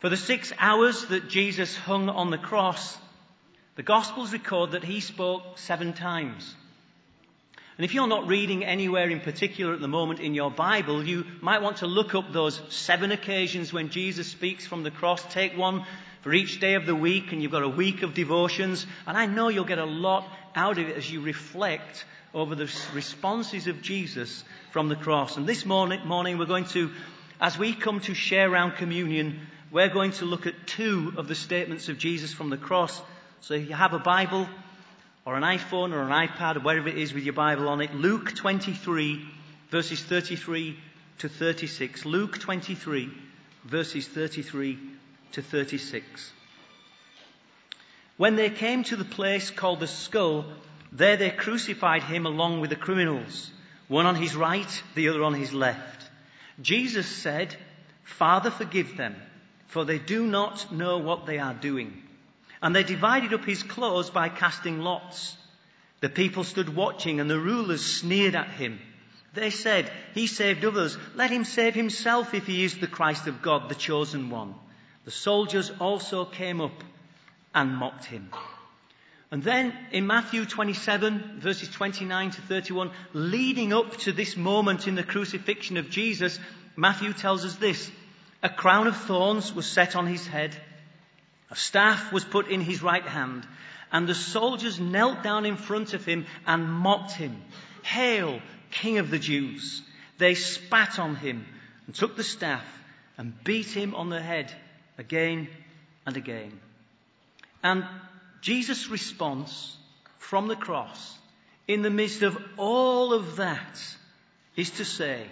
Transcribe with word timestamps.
For 0.00 0.08
the 0.08 0.16
six 0.16 0.52
hours 0.58 1.06
that 1.06 1.28
Jesus 1.28 1.76
hung 1.76 2.08
on 2.08 2.30
the 2.30 2.38
cross, 2.38 2.96
the 3.74 3.82
Gospels 3.82 4.32
record 4.32 4.72
that 4.72 4.84
he 4.84 5.00
spoke 5.00 5.58
seven 5.58 5.92
times. 5.92 6.54
And 7.76 7.84
if 7.84 7.94
you're 7.94 8.06
not 8.06 8.28
reading 8.28 8.64
anywhere 8.64 9.08
in 9.08 9.20
particular 9.20 9.72
at 9.72 9.80
the 9.80 9.88
moment 9.88 10.20
in 10.20 10.34
your 10.34 10.52
Bible, 10.52 11.04
you 11.04 11.24
might 11.40 11.62
want 11.62 11.78
to 11.78 11.86
look 11.86 12.14
up 12.14 12.32
those 12.32 12.60
seven 12.68 13.10
occasions 13.10 13.72
when 13.72 13.90
Jesus 13.90 14.28
speaks 14.28 14.66
from 14.66 14.84
the 14.84 14.90
cross. 14.90 15.22
Take 15.32 15.56
one 15.56 15.84
for 16.22 16.32
each 16.32 16.60
day 16.60 16.74
of 16.74 16.86
the 16.86 16.94
week, 16.94 17.32
and 17.32 17.42
you've 17.42 17.52
got 17.52 17.62
a 17.62 17.68
week 17.68 18.02
of 18.02 18.14
devotions. 18.14 18.86
And 19.06 19.16
I 19.16 19.26
know 19.26 19.48
you'll 19.48 19.64
get 19.64 19.78
a 19.78 19.84
lot 19.84 20.28
out 20.54 20.78
of 20.78 20.88
it 20.88 20.96
as 20.96 21.10
you 21.10 21.20
reflect 21.20 22.04
over 22.34 22.54
the 22.54 22.70
responses 22.94 23.66
of 23.66 23.82
Jesus 23.82 24.44
from 24.70 24.88
the 24.88 24.96
cross. 24.96 25.36
And 25.36 25.46
this 25.46 25.64
morning, 25.64 26.06
morning 26.06 26.38
we're 26.38 26.46
going 26.46 26.66
to, 26.66 26.90
as 27.40 27.58
we 27.58 27.74
come 27.74 28.00
to 28.00 28.14
share 28.14 28.50
around 28.50 28.72
communion, 28.72 29.40
we're 29.70 29.88
going 29.88 30.12
to 30.12 30.24
look 30.24 30.46
at 30.46 30.66
two 30.66 31.12
of 31.16 31.28
the 31.28 31.34
statements 31.34 31.88
of 31.88 31.98
Jesus 31.98 32.32
from 32.32 32.50
the 32.50 32.56
cross. 32.56 33.00
So 33.40 33.54
if 33.54 33.68
you 33.68 33.74
have 33.74 33.92
a 33.92 33.98
Bible 33.98 34.48
or 35.24 35.36
an 35.36 35.42
iPhone 35.42 35.92
or 35.92 36.02
an 36.02 36.28
iPad 36.28 36.56
or 36.56 36.60
wherever 36.60 36.88
it 36.88 36.96
is 36.96 37.12
with 37.12 37.24
your 37.24 37.34
Bible 37.34 37.68
on 37.68 37.80
it, 37.80 37.94
Luke 37.94 38.34
23 38.34 39.26
verses 39.70 40.02
33 40.02 40.78
to 41.18 41.28
36. 41.28 42.06
Luke 42.06 42.38
23 42.38 43.10
verses 43.64 44.08
33 44.08 44.78
to 45.32 45.42
36. 45.42 46.32
When 48.16 48.36
they 48.36 48.50
came 48.50 48.84
to 48.84 48.96
the 48.96 49.04
place 49.04 49.50
called 49.50 49.80
the 49.80 49.86
skull, 49.86 50.46
there 50.90 51.18
they 51.18 51.30
crucified 51.30 52.02
him 52.02 52.24
along 52.24 52.60
with 52.60 52.70
the 52.70 52.76
criminals, 52.76 53.50
one 53.86 54.06
on 54.06 54.14
his 54.14 54.34
right, 54.34 54.82
the 54.94 55.10
other 55.10 55.22
on 55.22 55.34
his 55.34 55.52
left. 55.52 56.08
Jesus 56.60 57.06
said, 57.06 57.54
Father, 58.02 58.50
forgive 58.50 58.96
them 58.96 59.14
for 59.68 59.84
they 59.84 59.98
do 59.98 60.26
not 60.26 60.72
know 60.72 60.98
what 60.98 61.26
they 61.26 61.38
are 61.38 61.54
doing. 61.54 62.02
And 62.60 62.74
they 62.74 62.82
divided 62.82 63.32
up 63.32 63.44
his 63.44 63.62
clothes 63.62 64.10
by 64.10 64.28
casting 64.28 64.80
lots. 64.80 65.36
The 66.00 66.08
people 66.08 66.44
stood 66.44 66.74
watching 66.74 67.20
and 67.20 67.30
the 67.30 67.38
rulers 67.38 67.84
sneered 67.84 68.34
at 68.34 68.50
him. 68.50 68.80
They 69.34 69.50
said, 69.50 69.90
He 70.14 70.26
saved 70.26 70.64
others. 70.64 70.96
Let 71.14 71.30
him 71.30 71.44
save 71.44 71.74
himself 71.74 72.34
if 72.34 72.46
he 72.46 72.64
is 72.64 72.78
the 72.78 72.86
Christ 72.86 73.26
of 73.26 73.42
God, 73.42 73.68
the 73.68 73.74
chosen 73.74 74.30
one. 74.30 74.54
The 75.04 75.10
soldiers 75.10 75.70
also 75.80 76.24
came 76.24 76.60
up 76.60 76.82
and 77.54 77.74
mocked 77.74 78.06
him. 78.06 78.30
And 79.30 79.42
then 79.42 79.74
in 79.92 80.06
Matthew 80.06 80.46
27 80.46 81.40
verses 81.40 81.68
29 81.68 82.30
to 82.32 82.40
31, 82.40 82.90
leading 83.12 83.72
up 83.72 83.96
to 83.98 84.12
this 84.12 84.36
moment 84.36 84.88
in 84.88 84.94
the 84.94 85.02
crucifixion 85.02 85.76
of 85.76 85.90
Jesus, 85.90 86.38
Matthew 86.76 87.12
tells 87.12 87.44
us 87.44 87.56
this. 87.56 87.90
A 88.42 88.48
crown 88.48 88.86
of 88.86 88.96
thorns 88.96 89.52
was 89.52 89.66
set 89.66 89.96
on 89.96 90.06
his 90.06 90.26
head. 90.26 90.56
A 91.50 91.56
staff 91.56 92.12
was 92.12 92.24
put 92.24 92.48
in 92.48 92.60
his 92.60 92.82
right 92.82 93.02
hand. 93.02 93.46
And 93.90 94.06
the 94.06 94.14
soldiers 94.14 94.78
knelt 94.78 95.22
down 95.22 95.44
in 95.44 95.56
front 95.56 95.94
of 95.94 96.04
him 96.04 96.26
and 96.46 96.70
mocked 96.70 97.12
him. 97.12 97.42
Hail, 97.82 98.40
King 98.70 98.98
of 98.98 99.10
the 99.10 99.18
Jews! 99.18 99.82
They 100.18 100.34
spat 100.34 100.98
on 100.98 101.16
him 101.16 101.46
and 101.86 101.94
took 101.94 102.16
the 102.16 102.24
staff 102.24 102.64
and 103.16 103.32
beat 103.44 103.68
him 103.68 103.94
on 103.94 104.08
the 104.08 104.20
head 104.20 104.52
again 104.98 105.48
and 106.06 106.16
again. 106.16 106.60
And 107.62 107.84
Jesus' 108.40 108.88
response 108.88 109.76
from 110.18 110.48
the 110.48 110.56
cross 110.56 111.16
in 111.66 111.82
the 111.82 111.90
midst 111.90 112.22
of 112.22 112.38
all 112.56 113.12
of 113.12 113.36
that 113.36 113.80
is 114.54 114.70
to 114.72 114.84
say, 114.84 115.26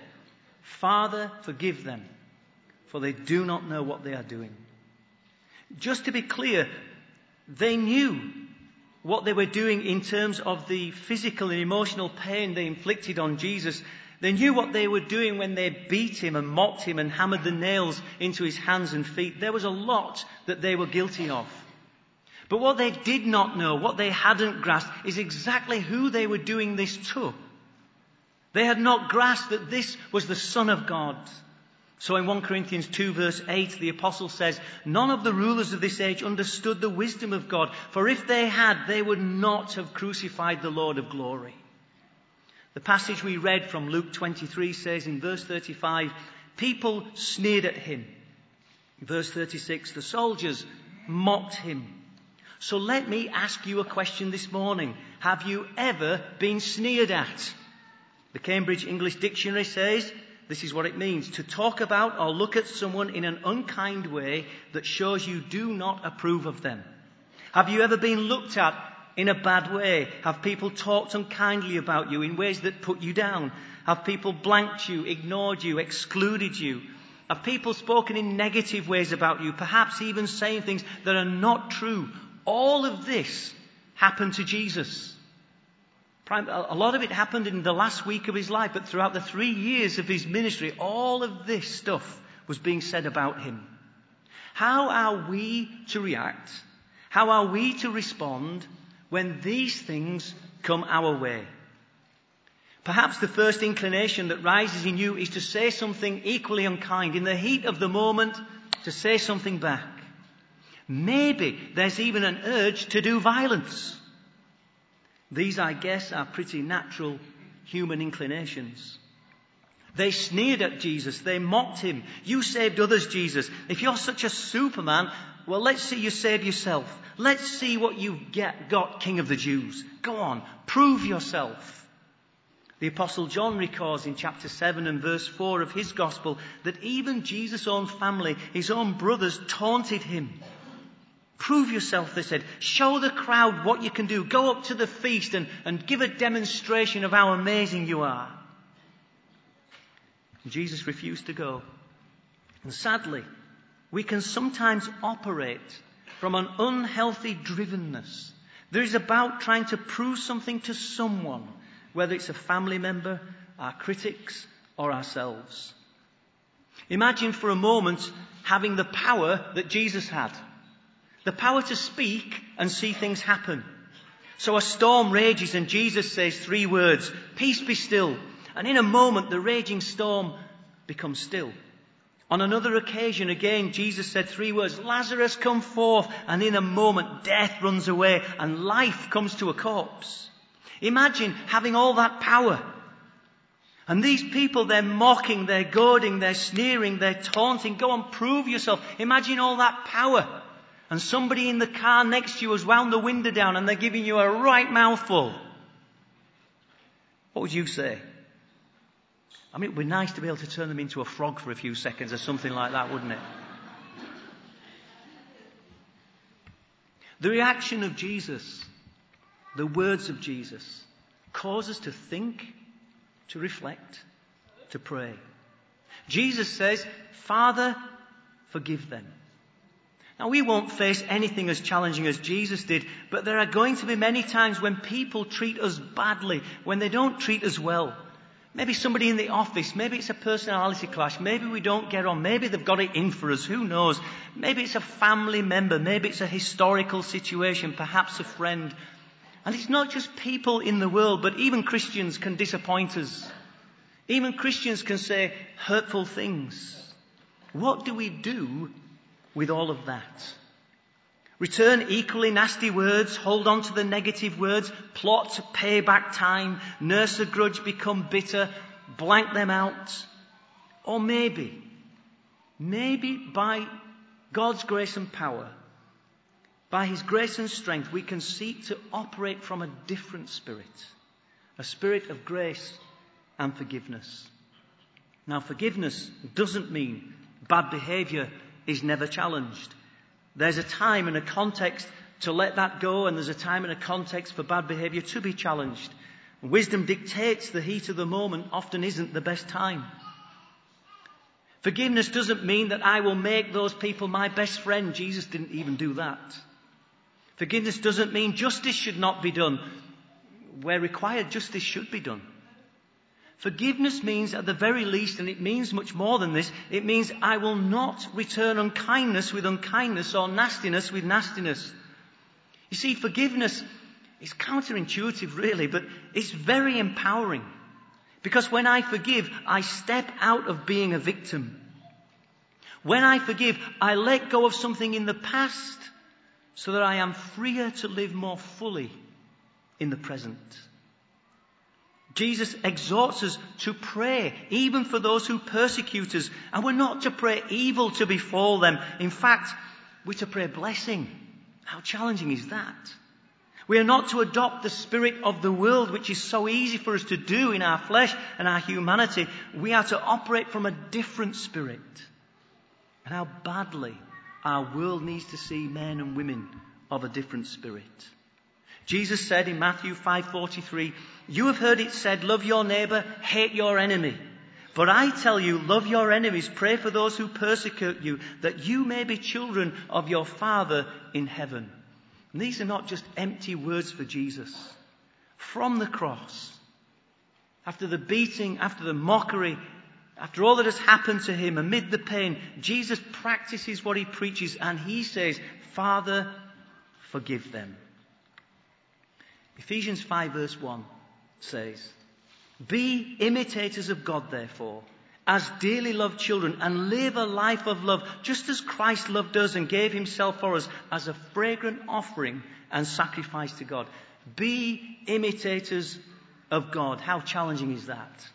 Father, 0.63 1.31
forgive 1.43 1.85
them 1.85 2.05
for 2.97 3.01
they 3.01 3.13
do 3.13 3.45
not 3.45 3.69
know 3.69 3.83
what 3.83 4.05
they 4.05 4.15
are 4.15 4.23
doing. 4.23 4.57
Just 5.79 6.07
to 6.07 6.13
be 6.13 6.23
clear, 6.23 6.67
they 7.47 7.77
knew 7.77 8.19
what 9.03 9.27
they 9.27 9.35
were 9.35 9.45
doing 9.45 9.85
in 9.85 10.01
terms 10.01 10.41
of 10.41 10.67
the 10.67 10.93
physical 10.93 11.51
and 11.51 11.61
emotional 11.61 12.09
pain 12.09 12.55
they 12.55 12.67
inflicted 12.67 13.19
on 13.19 13.37
Jesus. 13.37 13.83
They 14.23 14.33
knew 14.33 14.55
what 14.55 14.73
they 14.73 14.89
were 14.89 15.01
doing 15.01 15.37
when 15.37 15.55
they 15.55 15.69
beat 15.69 16.17
him 16.17 16.37
and 16.37 16.49
mocked 16.49 16.85
him 16.85 16.99
and 16.99 17.11
hammered 17.13 17.45
the 17.45 17.51
nails 17.51 18.01
into 18.19 18.45
his 18.45 18.57
hands 18.57 18.95
and 18.95 19.07
feet. 19.07 19.41
There 19.41 19.53
was 19.53 19.65
a 19.65 19.69
lot 19.69 20.25
that 20.47 20.63
they 20.63 20.75
were 20.75 20.87
guilty 20.87 21.29
of. 21.29 21.47
But 22.49 22.61
what 22.61 22.79
they 22.79 22.93
did 22.93 23.27
not 23.27 23.59
know, 23.59 23.75
what 23.75 23.99
they 23.99 24.09
hadn't 24.09 24.63
grasped, 24.63 25.05
is 25.05 25.19
exactly 25.19 25.81
who 25.81 26.09
they 26.09 26.27
were 26.27 26.39
doing 26.39 26.77
this 26.77 26.97
to. 27.09 27.35
They 28.55 28.65
had 28.65 28.81
not 28.81 29.11
grasped 29.11 29.51
that 29.51 29.69
this 29.69 29.99
was 30.13 30.27
the 30.27 30.35
Son 30.35 30.71
of 30.71 30.87
God. 30.87 31.19
So 31.99 32.17
in 32.17 32.27
1 32.27 32.43
Corinthians 32.43 32.87
2 32.87 33.13
verse 33.13 33.41
8, 33.49 33.79
the 33.79 33.89
apostle 33.89 34.29
says, 34.29 34.61
None 34.85 35.11
of 35.11 35.25
the 35.25 35.33
rulers 35.33 35.73
of 35.73 35.81
this 35.81 36.01
age 36.01 36.23
understood 36.23 36.81
the 36.81 36.91
wisdom 36.91 37.33
of 37.33 37.49
God, 37.49 37.71
for 37.91 38.07
if 38.09 38.27
they 38.27 38.47
had, 38.49 38.87
they 38.87 39.01
would 39.01 39.21
not 39.21 39.75
have 39.75 39.95
crucified 39.95 40.61
the 40.61 40.71
Lord 40.71 40.99
of 40.99 41.09
glory. 41.09 41.55
The 42.75 42.81
passage 42.81 43.25
we 43.25 43.39
read 43.39 43.71
from 43.71 43.89
Luke 43.89 44.13
23 44.13 44.75
says 44.75 45.07
in 45.07 45.21
verse 45.21 45.43
35, 45.43 46.13
people 46.59 47.07
sneered 47.15 47.65
at 47.65 47.79
him. 47.79 48.07
verse 49.01 49.31
36, 49.31 49.93
the 49.93 50.03
soldiers 50.03 50.67
mocked 51.09 51.55
him. 51.55 51.87
So 52.59 52.77
let 52.77 53.09
me 53.09 53.31
ask 53.31 53.67
you 53.67 53.81
a 53.81 53.85
question 53.85 54.31
this 54.31 54.53
morning. 54.53 54.95
Have 55.21 55.45
you 55.45 55.67
ever 55.79 56.23
been 56.39 56.61
sneered 56.61 57.11
at? 57.11 57.55
The 58.35 58.39
Cambridge 58.39 58.85
English 58.85 59.17
Dictionary 59.17 59.65
says, 59.65 60.13
this 60.49 60.63
is 60.63 60.73
what 60.73 60.87
it 60.87 60.97
means 60.97 61.31
to 61.33 61.43
talk 61.43 61.81
about 61.81 62.19
or 62.19 62.31
look 62.31 62.57
at 62.57 62.69
someone 62.69 63.15
in 63.15 63.25
an 63.25 63.41
unkind 63.45 64.07
way 64.07 64.47
that 64.73 64.87
shows 64.87 65.27
you 65.27 65.41
do 65.41 65.73
not 65.73 66.05
approve 66.05 66.47
of 66.47 66.63
them. 66.63 66.85
Have 67.53 67.69
you 67.69 67.83
ever 67.83 67.97
been 67.97 68.21
looked 68.21 68.57
at 68.57 68.75
in 69.17 69.29
a 69.29 69.35
bad 69.35 69.73
way? 69.73 70.09
Have 70.23 70.43
people 70.43 70.71
talked 70.71 71.15
unkindly 71.15 71.79
about 71.79 72.13
you 72.13 72.23
in 72.23 72.37
ways 72.37 72.61
that 72.61 72.83
put 72.83 73.03
you 73.03 73.13
down? 73.13 73.51
Have 73.87 74.05
people 74.05 74.33
blanked 74.33 74.89
you, 74.89 75.05
ignored 75.05 75.65
you, 75.65 75.79
excluded 75.79 76.59
you? 76.59 76.83
Have 77.29 77.43
people 77.43 77.75
spoken 77.75 78.17
in 78.17 78.37
negative 78.37 78.89
ways 78.89 79.11
about 79.11 79.43
you, 79.43 79.53
perhaps 79.53 80.01
even 80.01 80.29
saying 80.29 80.63
things 80.63 80.85
that 81.05 81.17
are 81.17 81.25
not 81.25 81.73
true? 81.73 82.09
All 82.45 82.85
of 82.85 83.05
this 83.05 83.53
happened 83.95 84.35
to 84.35 84.45
Jesus. 84.45 85.16
A 86.29 86.75
lot 86.75 86.97
of 86.97 87.03
it 87.03 87.13
happened 87.13 87.47
in 87.47 87.63
the 87.63 87.73
last 87.73 88.05
week 88.05 88.27
of 88.27 88.35
his 88.35 88.51
life, 88.51 88.73
but 88.73 88.89
throughout 88.89 89.13
the 89.13 89.21
three 89.21 89.51
years 89.51 89.99
of 89.99 90.09
his 90.09 90.27
ministry, 90.27 90.73
all 90.79 91.23
of 91.23 91.47
this 91.47 91.73
stuff 91.73 92.21
was 92.49 92.59
being 92.59 92.81
said 92.81 93.07
about 93.07 93.41
him. 93.43 93.65
How 94.55 94.89
are 94.89 95.29
we 95.31 95.69
to 95.89 96.01
react? 96.01 96.51
How 97.11 97.31
are 97.31 97.47
we 97.47 97.75
to 97.75 97.91
respond 97.91 98.67
when 99.09 99.41
these 99.41 99.81
things 99.81 100.35
come 100.63 100.85
our 100.89 101.17
way? 101.17 101.45
Perhaps 102.83 103.19
the 103.19 103.29
first 103.29 103.63
inclination 103.63 104.29
that 104.29 104.43
rises 104.43 104.85
in 104.85 104.97
you 104.97 105.17
is 105.17 105.31
to 105.31 105.41
say 105.41 105.71
something 105.71 106.23
equally 106.25 106.65
unkind. 106.65 107.15
In 107.15 107.25
the 107.25 107.37
heat 107.37 107.67
of 107.67 107.79
the 107.79 107.89
moment, 107.89 108.37
to 108.85 108.93
say 108.93 109.19
something 109.19 109.59
back. 109.59 109.87
Maybe 110.89 111.59
there's 111.75 112.01
even 112.01 112.25
an 112.25 112.41
urge 112.45 112.87
to 112.87 113.01
do 113.01 113.21
violence. 113.21 113.97
These, 115.31 115.59
I 115.59 115.73
guess, 115.73 116.13
are 116.13 116.25
pretty 116.25 116.63
natural 116.63 117.19
human 117.65 118.01
inclinations. 118.01 118.99
They 119.97 120.11
sneered 120.11 120.63
at 120.63 120.81
Jesus. 120.81 121.21
They 121.21 121.39
mocked 121.39 121.79
him. 121.81 122.05
You 122.25 122.43
saved 122.43 122.79
others, 122.79 123.07
Jesus. 123.07 123.51
If 123.69 123.83
you're 123.83 123.97
such 123.97 124.25
a 124.25 124.31
superman, 124.31 125.11
well, 125.47 125.61
let's 125.61 125.83
see 125.83 125.99
you 125.99 126.11
save 126.11 126.45
yourself. 126.45 126.87
Let's 127.17 127.47
see 127.49 127.77
what 127.77 127.99
you've 127.99 128.31
get, 128.31 128.69
got, 128.69 129.01
King 129.01 129.21
of 129.21 129.29
the 129.29 129.37
Jews. 129.37 129.85
Go 130.03 130.17
on, 130.17 130.43
prove 130.67 131.07
yourself. 131.07 131.87
The 132.79 132.89
Apostle 132.89 133.27
John 133.27 133.57
records 133.57 134.05
in 134.05 134.17
chapter 134.17 134.51
7 134.51 134.87
and 134.87 135.01
verse 135.01 135.27
4 135.27 135.63
of 135.63 135.73
his 135.73 135.93
Gospel 135.93 136.37
that 136.65 136.83
even 136.83 137.25
Jesus' 137.25 137.67
own 137.67 137.87
family, 137.87 138.37
his 138.53 138.71
own 138.71 138.93
brothers, 138.93 139.41
taunted 139.49 140.03
him. 140.03 140.41
Prove 141.39 141.71
yourself, 141.71 142.15
they 142.15 142.23
said. 142.23 142.45
Show 142.61 142.99
the 142.99 143.11
crowd 143.11 143.65
what 143.65 143.83
you 143.83 143.91
can 143.91 144.07
do. 144.07 144.25
Go 144.25 144.51
up 144.51 144.65
to 144.65 144.75
the 144.75 144.87
feast 144.87 145.35
and, 145.35 145.47
and 145.65 145.87
give 145.87 146.01
a 146.01 146.09
demonstration 146.09 147.05
of 147.05 147.11
how 147.11 147.33
amazing 147.33 147.87
you 147.87 148.03
are. 148.03 148.29
Jesus 150.49 150.87
refused 150.87 151.27
to 151.27 151.33
go. 151.33 151.63
And 152.63 152.73
sadly, 152.73 153.25
we 153.91 154.03
can 154.03 154.21
sometimes 154.21 154.89
operate 155.03 155.61
from 156.21 156.35
an 156.35 156.49
unhealthy 156.59 157.35
drivenness. 157.35 158.31
There 158.71 158.83
is 158.83 158.95
about 158.95 159.41
trying 159.41 159.67
to 159.67 159.77
prove 159.77 160.19
something 160.19 160.61
to 160.61 160.75
someone, 160.75 161.47
whether 161.93 162.15
it's 162.15 162.29
a 162.29 162.35
family 162.35 162.79
member, 162.79 163.21
our 163.59 163.73
critics, 163.73 164.47
or 164.77 164.93
ourselves. 164.93 165.75
Imagine 166.89 167.33
for 167.33 167.51
a 167.51 167.57
moment 167.57 168.11
having 168.43 168.77
the 168.77 168.85
power 168.85 169.45
that 169.55 169.69
Jesus 169.69 170.09
had. 170.09 170.31
The 171.27 171.33
power 171.33 171.61
to 171.61 171.75
speak 171.75 172.41
and 172.57 172.71
see 172.71 172.93
things 172.93 173.21
happen. 173.21 173.65
So 174.39 174.57
a 174.57 174.61
storm 174.61 175.11
rages 175.11 175.57
and 175.57 175.67
Jesus 175.67 176.13
says 176.13 176.39
three 176.39 176.67
words, 176.67 177.11
peace 177.35 177.61
be 177.61 177.75
still. 177.75 178.17
And 178.55 178.69
in 178.69 178.77
a 178.77 178.83
moment 178.85 179.29
the 179.29 179.41
raging 179.41 179.81
storm 179.81 180.35
becomes 180.87 181.19
still. 181.19 181.53
On 182.31 182.41
another 182.41 182.77
occasion, 182.77 183.29
again, 183.29 183.73
Jesus 183.73 184.07
said 184.07 184.29
three 184.29 184.53
words, 184.53 184.79
Lazarus, 184.79 185.35
come 185.35 185.63
forth. 185.63 186.07
And 186.29 186.45
in 186.45 186.55
a 186.55 186.61
moment, 186.61 187.25
death 187.25 187.61
runs 187.61 187.89
away 187.89 188.23
and 188.39 188.65
life 188.65 189.11
comes 189.11 189.35
to 189.37 189.51
a 189.51 189.55
corpse. 189.55 190.31
Imagine 190.81 191.33
having 191.47 191.75
all 191.75 191.95
that 191.95 192.21
power. 192.21 192.63
And 193.89 194.01
these 194.01 194.23
people, 194.23 194.67
they're 194.67 194.81
mocking, 194.81 195.47
they're 195.47 195.65
goading, 195.65 196.21
they're 196.21 196.35
sneering, 196.35 196.99
they're 196.99 197.21
taunting. 197.21 197.79
Go 197.79 197.93
and 197.95 198.13
prove 198.13 198.47
yourself. 198.47 198.81
Imagine 199.01 199.41
all 199.41 199.57
that 199.57 199.87
power. 199.87 200.43
And 200.89 201.01
somebody 201.01 201.49
in 201.49 201.59
the 201.59 201.67
car 201.67 202.05
next 202.05 202.39
to 202.39 202.43
you 202.43 202.53
has 202.53 202.65
wound 202.65 202.93
the 202.93 202.99
window 202.99 203.31
down 203.31 203.57
and 203.57 203.69
they're 203.69 203.75
giving 203.75 204.05
you 204.05 204.19
a 204.19 204.31
right 204.31 204.71
mouthful. 204.71 205.35
What 207.33 207.43
would 207.43 207.53
you 207.53 207.67
say? 207.67 207.99
I 209.53 209.59
mean, 209.59 209.71
it 209.71 209.77
would 209.77 209.85
be 209.85 209.89
nice 209.89 210.13
to 210.13 210.21
be 210.21 210.29
able 210.29 210.37
to 210.39 210.49
turn 210.49 210.69
them 210.69 210.79
into 210.79 211.01
a 211.01 211.05
frog 211.05 211.41
for 211.41 211.51
a 211.51 211.57
few 211.57 211.75
seconds 211.75 212.13
or 212.13 212.19
something 212.19 212.53
like 212.53 212.73
that, 212.73 212.93
wouldn't 212.93 213.13
it? 213.13 213.19
The 217.21 217.31
reaction 217.31 217.83
of 217.83 217.97
Jesus, 217.97 218.65
the 219.57 219.67
words 219.67 220.11
of 220.11 220.21
Jesus, 220.21 220.85
cause 221.33 221.71
us 221.71 221.79
to 221.81 221.93
think, 221.93 222.47
to 223.29 223.39
reflect, 223.39 224.01
to 224.71 224.79
pray. 224.79 225.15
Jesus 226.09 226.49
says, 226.49 226.85
Father, 227.13 227.75
forgive 228.51 228.91
them. 228.91 229.07
Now 230.19 230.29
we 230.29 230.41
won't 230.41 230.73
face 230.73 231.03
anything 231.09 231.51
as 231.51 231.61
challenging 231.61 232.07
as 232.07 232.19
Jesus 232.19 232.65
did, 232.65 232.87
but 233.11 233.25
there 233.25 233.39
are 233.39 233.47
going 233.47 233.77
to 233.77 233.87
be 233.87 233.97
many 233.97 234.23
times 234.23 234.61
when 234.61 234.77
people 234.77 235.27
treat 235.27 235.61
us 235.61 235.79
badly, 235.79 236.43
when 236.65 236.79
they 236.79 236.89
don't 236.89 237.21
treat 237.21 237.45
us 237.45 237.59
well. 237.59 237.95
Maybe 238.55 238.73
somebody 238.73 239.11
in 239.11 239.19
the 239.19 239.29
office, 239.29 239.77
maybe 239.77 239.99
it's 239.99 240.09
a 240.09 240.15
personality 240.15 240.87
clash, 240.87 241.21
maybe 241.21 241.45
we 241.45 241.61
don't 241.61 241.91
get 241.91 242.07
on, 242.07 242.23
maybe 242.23 242.49
they've 242.49 242.65
got 242.65 242.81
it 242.81 242.97
in 242.97 243.11
for 243.11 243.31
us, 243.31 243.45
who 243.45 243.65
knows? 243.65 244.01
Maybe 244.35 244.63
it's 244.63 244.75
a 244.75 244.81
family 244.81 245.43
member, 245.43 245.79
maybe 245.79 246.09
it's 246.09 246.23
a 246.23 246.27
historical 246.27 247.03
situation, 247.03 247.75
perhaps 247.75 248.19
a 248.19 248.25
friend. 248.25 248.75
And 249.45 249.55
it's 249.55 249.69
not 249.69 249.91
just 249.91 250.17
people 250.17 250.61
in 250.61 250.79
the 250.79 250.89
world, 250.89 251.21
but 251.21 251.39
even 251.39 251.65
Christians 251.65 252.17
can 252.17 252.37
disappoint 252.37 252.97
us. 252.97 253.31
Even 254.09 254.33
Christians 254.33 254.83
can 254.83 254.97
say 254.97 255.35
hurtful 255.59 256.07
things. 256.07 256.83
What 257.53 257.85
do 257.85 257.93
we 257.93 258.09
do 258.09 258.71
with 259.37 259.51
all 259.51 259.71
of 259.71 259.87
that? 259.87 260.35
Return 261.39 261.87
equally 261.91 262.31
nasty 262.31 262.71
words, 262.71 263.15
hold 263.15 263.47
on 263.47 263.61
to 263.63 263.75
the 263.75 263.85
negative 263.85 264.41
words, 264.41 264.73
plot 264.95 265.39
payback 265.53 266.13
time, 266.13 266.61
nurse 266.81 267.21
a 267.21 267.27
grudge, 267.27 267.63
become 267.63 268.09
bitter, 268.11 268.49
blank 268.97 269.35
them 269.35 269.51
out. 269.51 270.05
Or 270.83 270.99
maybe, 270.99 271.63
maybe 272.59 273.19
by 273.19 273.67
God's 274.33 274.65
grace 274.65 274.97
and 274.97 275.13
power, 275.13 275.51
by 276.71 276.87
His 276.87 277.03
grace 277.03 277.39
and 277.39 277.51
strength, 277.51 277.93
we 277.93 278.01
can 278.01 278.23
seek 278.23 278.67
to 278.67 278.79
operate 278.91 279.45
from 279.45 279.61
a 279.61 279.71
different 279.87 280.31
spirit. 280.31 280.87
A 281.59 281.65
spirit 281.65 282.09
of 282.09 282.25
grace 282.25 282.73
and 283.39 283.55
forgiveness. 283.55 284.27
Now 285.27 285.41
forgiveness 285.41 286.11
doesn't 286.35 286.71
mean 286.71 287.13
bad 287.47 287.71
behavior 287.71 288.31
is 288.67 288.83
never 288.83 289.07
challenged. 289.07 289.75
There's 290.35 290.59
a 290.59 290.63
time 290.63 291.09
and 291.09 291.17
a 291.17 291.21
context 291.21 291.87
to 292.21 292.33
let 292.33 292.57
that 292.57 292.81
go, 292.81 293.07
and 293.07 293.17
there's 293.17 293.29
a 293.29 293.35
time 293.35 293.65
and 293.65 293.73
a 293.73 293.77
context 293.77 294.35
for 294.35 294.43
bad 294.43 294.69
behavior 294.69 295.01
to 295.01 295.21
be 295.21 295.33
challenged. 295.33 295.93
Wisdom 296.43 296.87
dictates 296.87 297.51
the 297.51 297.61
heat 297.61 297.89
of 297.89 297.97
the 297.97 298.07
moment 298.07 298.47
often 298.53 298.85
isn't 298.85 299.13
the 299.13 299.21
best 299.21 299.49
time. 299.49 299.85
Forgiveness 301.63 302.09
doesn't 302.09 302.45
mean 302.45 302.69
that 302.69 302.85
I 302.85 303.01
will 303.01 303.15
make 303.15 303.53
those 303.53 303.75
people 303.75 304.07
my 304.07 304.29
best 304.29 304.61
friend. 304.61 304.95
Jesus 304.95 305.25
didn't 305.25 305.51
even 305.51 305.77
do 305.77 305.95
that. 305.95 306.21
Forgiveness 307.37 307.79
doesn't 307.79 308.13
mean 308.13 308.37
justice 308.37 308.77
should 308.77 308.99
not 308.99 309.23
be 309.23 309.33
done. 309.33 309.59
Where 310.63 310.81
required, 310.81 311.31
justice 311.31 311.63
should 311.63 311.91
be 311.91 312.01
done. 312.01 312.23
Forgiveness 313.39 314.03
means 314.03 314.33
at 314.35 314.47
the 314.47 314.55
very 314.55 314.85
least, 314.87 315.19
and 315.19 315.29
it 315.29 315.41
means 315.41 315.73
much 315.73 315.95
more 315.95 316.19
than 316.19 316.33
this, 316.33 316.51
it 316.71 316.85
means 316.85 317.13
I 317.21 317.37
will 317.37 317.57
not 317.57 318.07
return 318.15 318.59
unkindness 318.59 319.33
with 319.33 319.45
unkindness 319.45 320.15
or 320.15 320.27
nastiness 320.27 320.91
with 320.91 321.05
nastiness. 321.05 321.71
You 322.71 322.77
see, 322.77 322.95
forgiveness 322.95 323.63
is 324.21 324.33
counterintuitive 324.33 325.37
really, 325.37 325.67
but 325.67 325.85
it's 326.15 326.31
very 326.31 326.79
empowering. 326.79 327.45
Because 328.23 328.51
when 328.51 328.67
I 328.67 328.81
forgive, 328.83 329.31
I 329.47 329.61
step 329.61 330.11
out 330.21 330.49
of 330.49 330.67
being 330.67 330.95
a 330.95 330.99
victim. 330.99 331.61
When 332.83 333.05
I 333.05 333.19
forgive, 333.19 333.59
I 333.81 333.97
let 333.97 334.31
go 334.31 334.47
of 334.47 334.55
something 334.55 334.95
in 334.95 335.07
the 335.07 335.15
past 335.15 335.79
so 336.55 336.73
that 336.73 336.83
I 336.83 336.97
am 336.97 337.13
freer 337.13 337.71
to 337.83 337.89
live 337.89 338.15
more 338.15 338.39
fully 338.39 338.91
in 339.79 339.91
the 339.91 339.97
present. 339.97 340.39
Jesus 342.17 342.57
exhorts 342.65 343.23
us 343.23 343.39
to 343.59 343.75
pray, 343.75 344.35
even 344.49 344.85
for 344.85 344.99
those 344.99 345.27
who 345.27 345.39
persecute 345.39 346.15
us. 346.15 346.31
And 346.53 346.65
we're 346.65 346.73
not 346.73 347.03
to 347.03 347.11
pray 347.11 347.43
evil 347.51 347.91
to 347.93 348.07
befall 348.07 348.59
them. 348.59 348.79
In 348.99 349.11
fact, 349.11 349.51
we're 350.05 350.15
to 350.15 350.27
pray 350.27 350.47
blessing. 350.47 351.09
How 351.65 351.81
challenging 351.81 352.33
is 352.33 352.49
that? 352.49 352.75
We 353.69 353.79
are 353.79 353.85
not 353.85 354.09
to 354.11 354.21
adopt 354.21 354.63
the 354.63 354.71
spirit 354.71 355.17
of 355.25 355.43
the 355.43 355.53
world, 355.53 355.91
which 355.91 356.09
is 356.09 356.23
so 356.23 356.49
easy 356.49 356.79
for 356.79 356.95
us 356.95 357.05
to 357.05 357.19
do 357.19 357.53
in 357.53 357.61
our 357.61 357.79
flesh 357.79 358.15
and 358.39 358.49
our 358.49 358.61
humanity. 358.61 359.27
We 359.55 359.75
are 359.75 359.85
to 359.85 360.01
operate 360.01 360.49
from 360.49 360.65
a 360.65 360.71
different 360.71 361.37
spirit. 361.37 361.81
And 363.05 363.15
how 363.15 363.29
badly 363.45 363.97
our 364.43 364.75
world 364.75 365.03
needs 365.03 365.27
to 365.27 365.37
see 365.37 365.69
men 365.69 366.01
and 366.01 366.17
women 366.17 366.49
of 366.91 367.05
a 367.05 367.09
different 367.11 367.47
spirit. 367.47 367.83
Jesus 368.87 369.27
said 369.27 369.49
in 369.49 369.59
Matthew 369.59 369.95
5:43, 369.95 370.95
"You 371.29 371.47
have 371.49 371.59
heard 371.59 371.81
it 371.81 371.93
said, 371.93 372.25
love 372.25 372.45
your 372.45 372.65
neighbor, 372.65 373.05
hate 373.21 373.53
your 373.53 373.79
enemy. 373.79 374.17
But 374.75 374.89
I 374.89 375.11
tell 375.11 375.41
you, 375.41 375.59
love 375.59 375.87
your 375.87 376.13
enemies, 376.13 376.51
pray 376.55 376.77
for 376.77 376.91
those 376.91 377.17
who 377.17 377.29
persecute 377.29 378.03
you, 378.03 378.21
that 378.43 378.65
you 378.65 378.85
may 378.85 379.05
be 379.05 379.17
children 379.17 379.75
of 379.89 380.09
your 380.09 380.27
Father 380.27 380.87
in 381.15 381.27
heaven." 381.27 381.71
And 382.33 382.43
these 382.43 382.61
are 382.61 382.67
not 382.67 382.87
just 382.87 383.05
empty 383.17 383.55
words 383.55 383.91
for 383.91 384.05
Jesus. 384.05 384.75
From 385.39 385.79
the 385.79 385.87
cross, 385.87 386.55
after 387.65 387.87
the 387.87 387.99
beating, 387.99 388.59
after 388.59 388.85
the 388.85 388.93
mockery, 388.93 389.57
after 390.19 390.45
all 390.45 390.57
that 390.57 390.67
has 390.67 390.79
happened 390.79 391.23
to 391.23 391.33
him, 391.33 391.57
amid 391.57 391.91
the 391.91 391.99
pain, 391.99 392.37
Jesus 392.61 393.01
practices 393.13 393.85
what 393.85 393.97
he 393.97 394.05
preaches 394.05 394.57
and 394.57 394.79
he 394.79 395.03
says, 395.03 395.41
Father, 395.73 396.31
forgive 397.11 397.51
them. 397.53 397.77
Ephesians 399.57 400.03
5 400.03 400.33
verse 400.33 400.61
1 400.61 400.85
says, 401.47 401.83
Be 402.67 403.17
imitators 403.21 403.89
of 403.89 404.05
God, 404.05 404.31
therefore, 404.31 404.83
as 405.27 405.49
dearly 405.61 405.93
loved 405.93 406.21
children, 406.21 406.59
and 406.61 406.91
live 406.91 407.17
a 407.17 407.25
life 407.25 407.67
of 407.67 407.85
love, 407.85 408.03
just 408.23 408.49
as 408.49 408.61
Christ 408.61 409.09
loved 409.09 409.37
us 409.37 409.55
and 409.55 409.69
gave 409.69 409.93
himself 409.93 410.41
for 410.41 410.55
us 410.55 410.69
as 410.93 411.09
a 411.09 411.15
fragrant 411.35 411.83
offering 411.89 412.43
and 412.71 412.87
sacrifice 412.87 413.53
to 413.55 413.65
God. 413.65 413.87
Be 414.35 414.99
imitators 415.07 415.99
of 416.51 416.71
God. 416.71 417.01
How 417.01 417.21
challenging 417.21 417.73
is 417.73 417.87
that? 417.87 418.27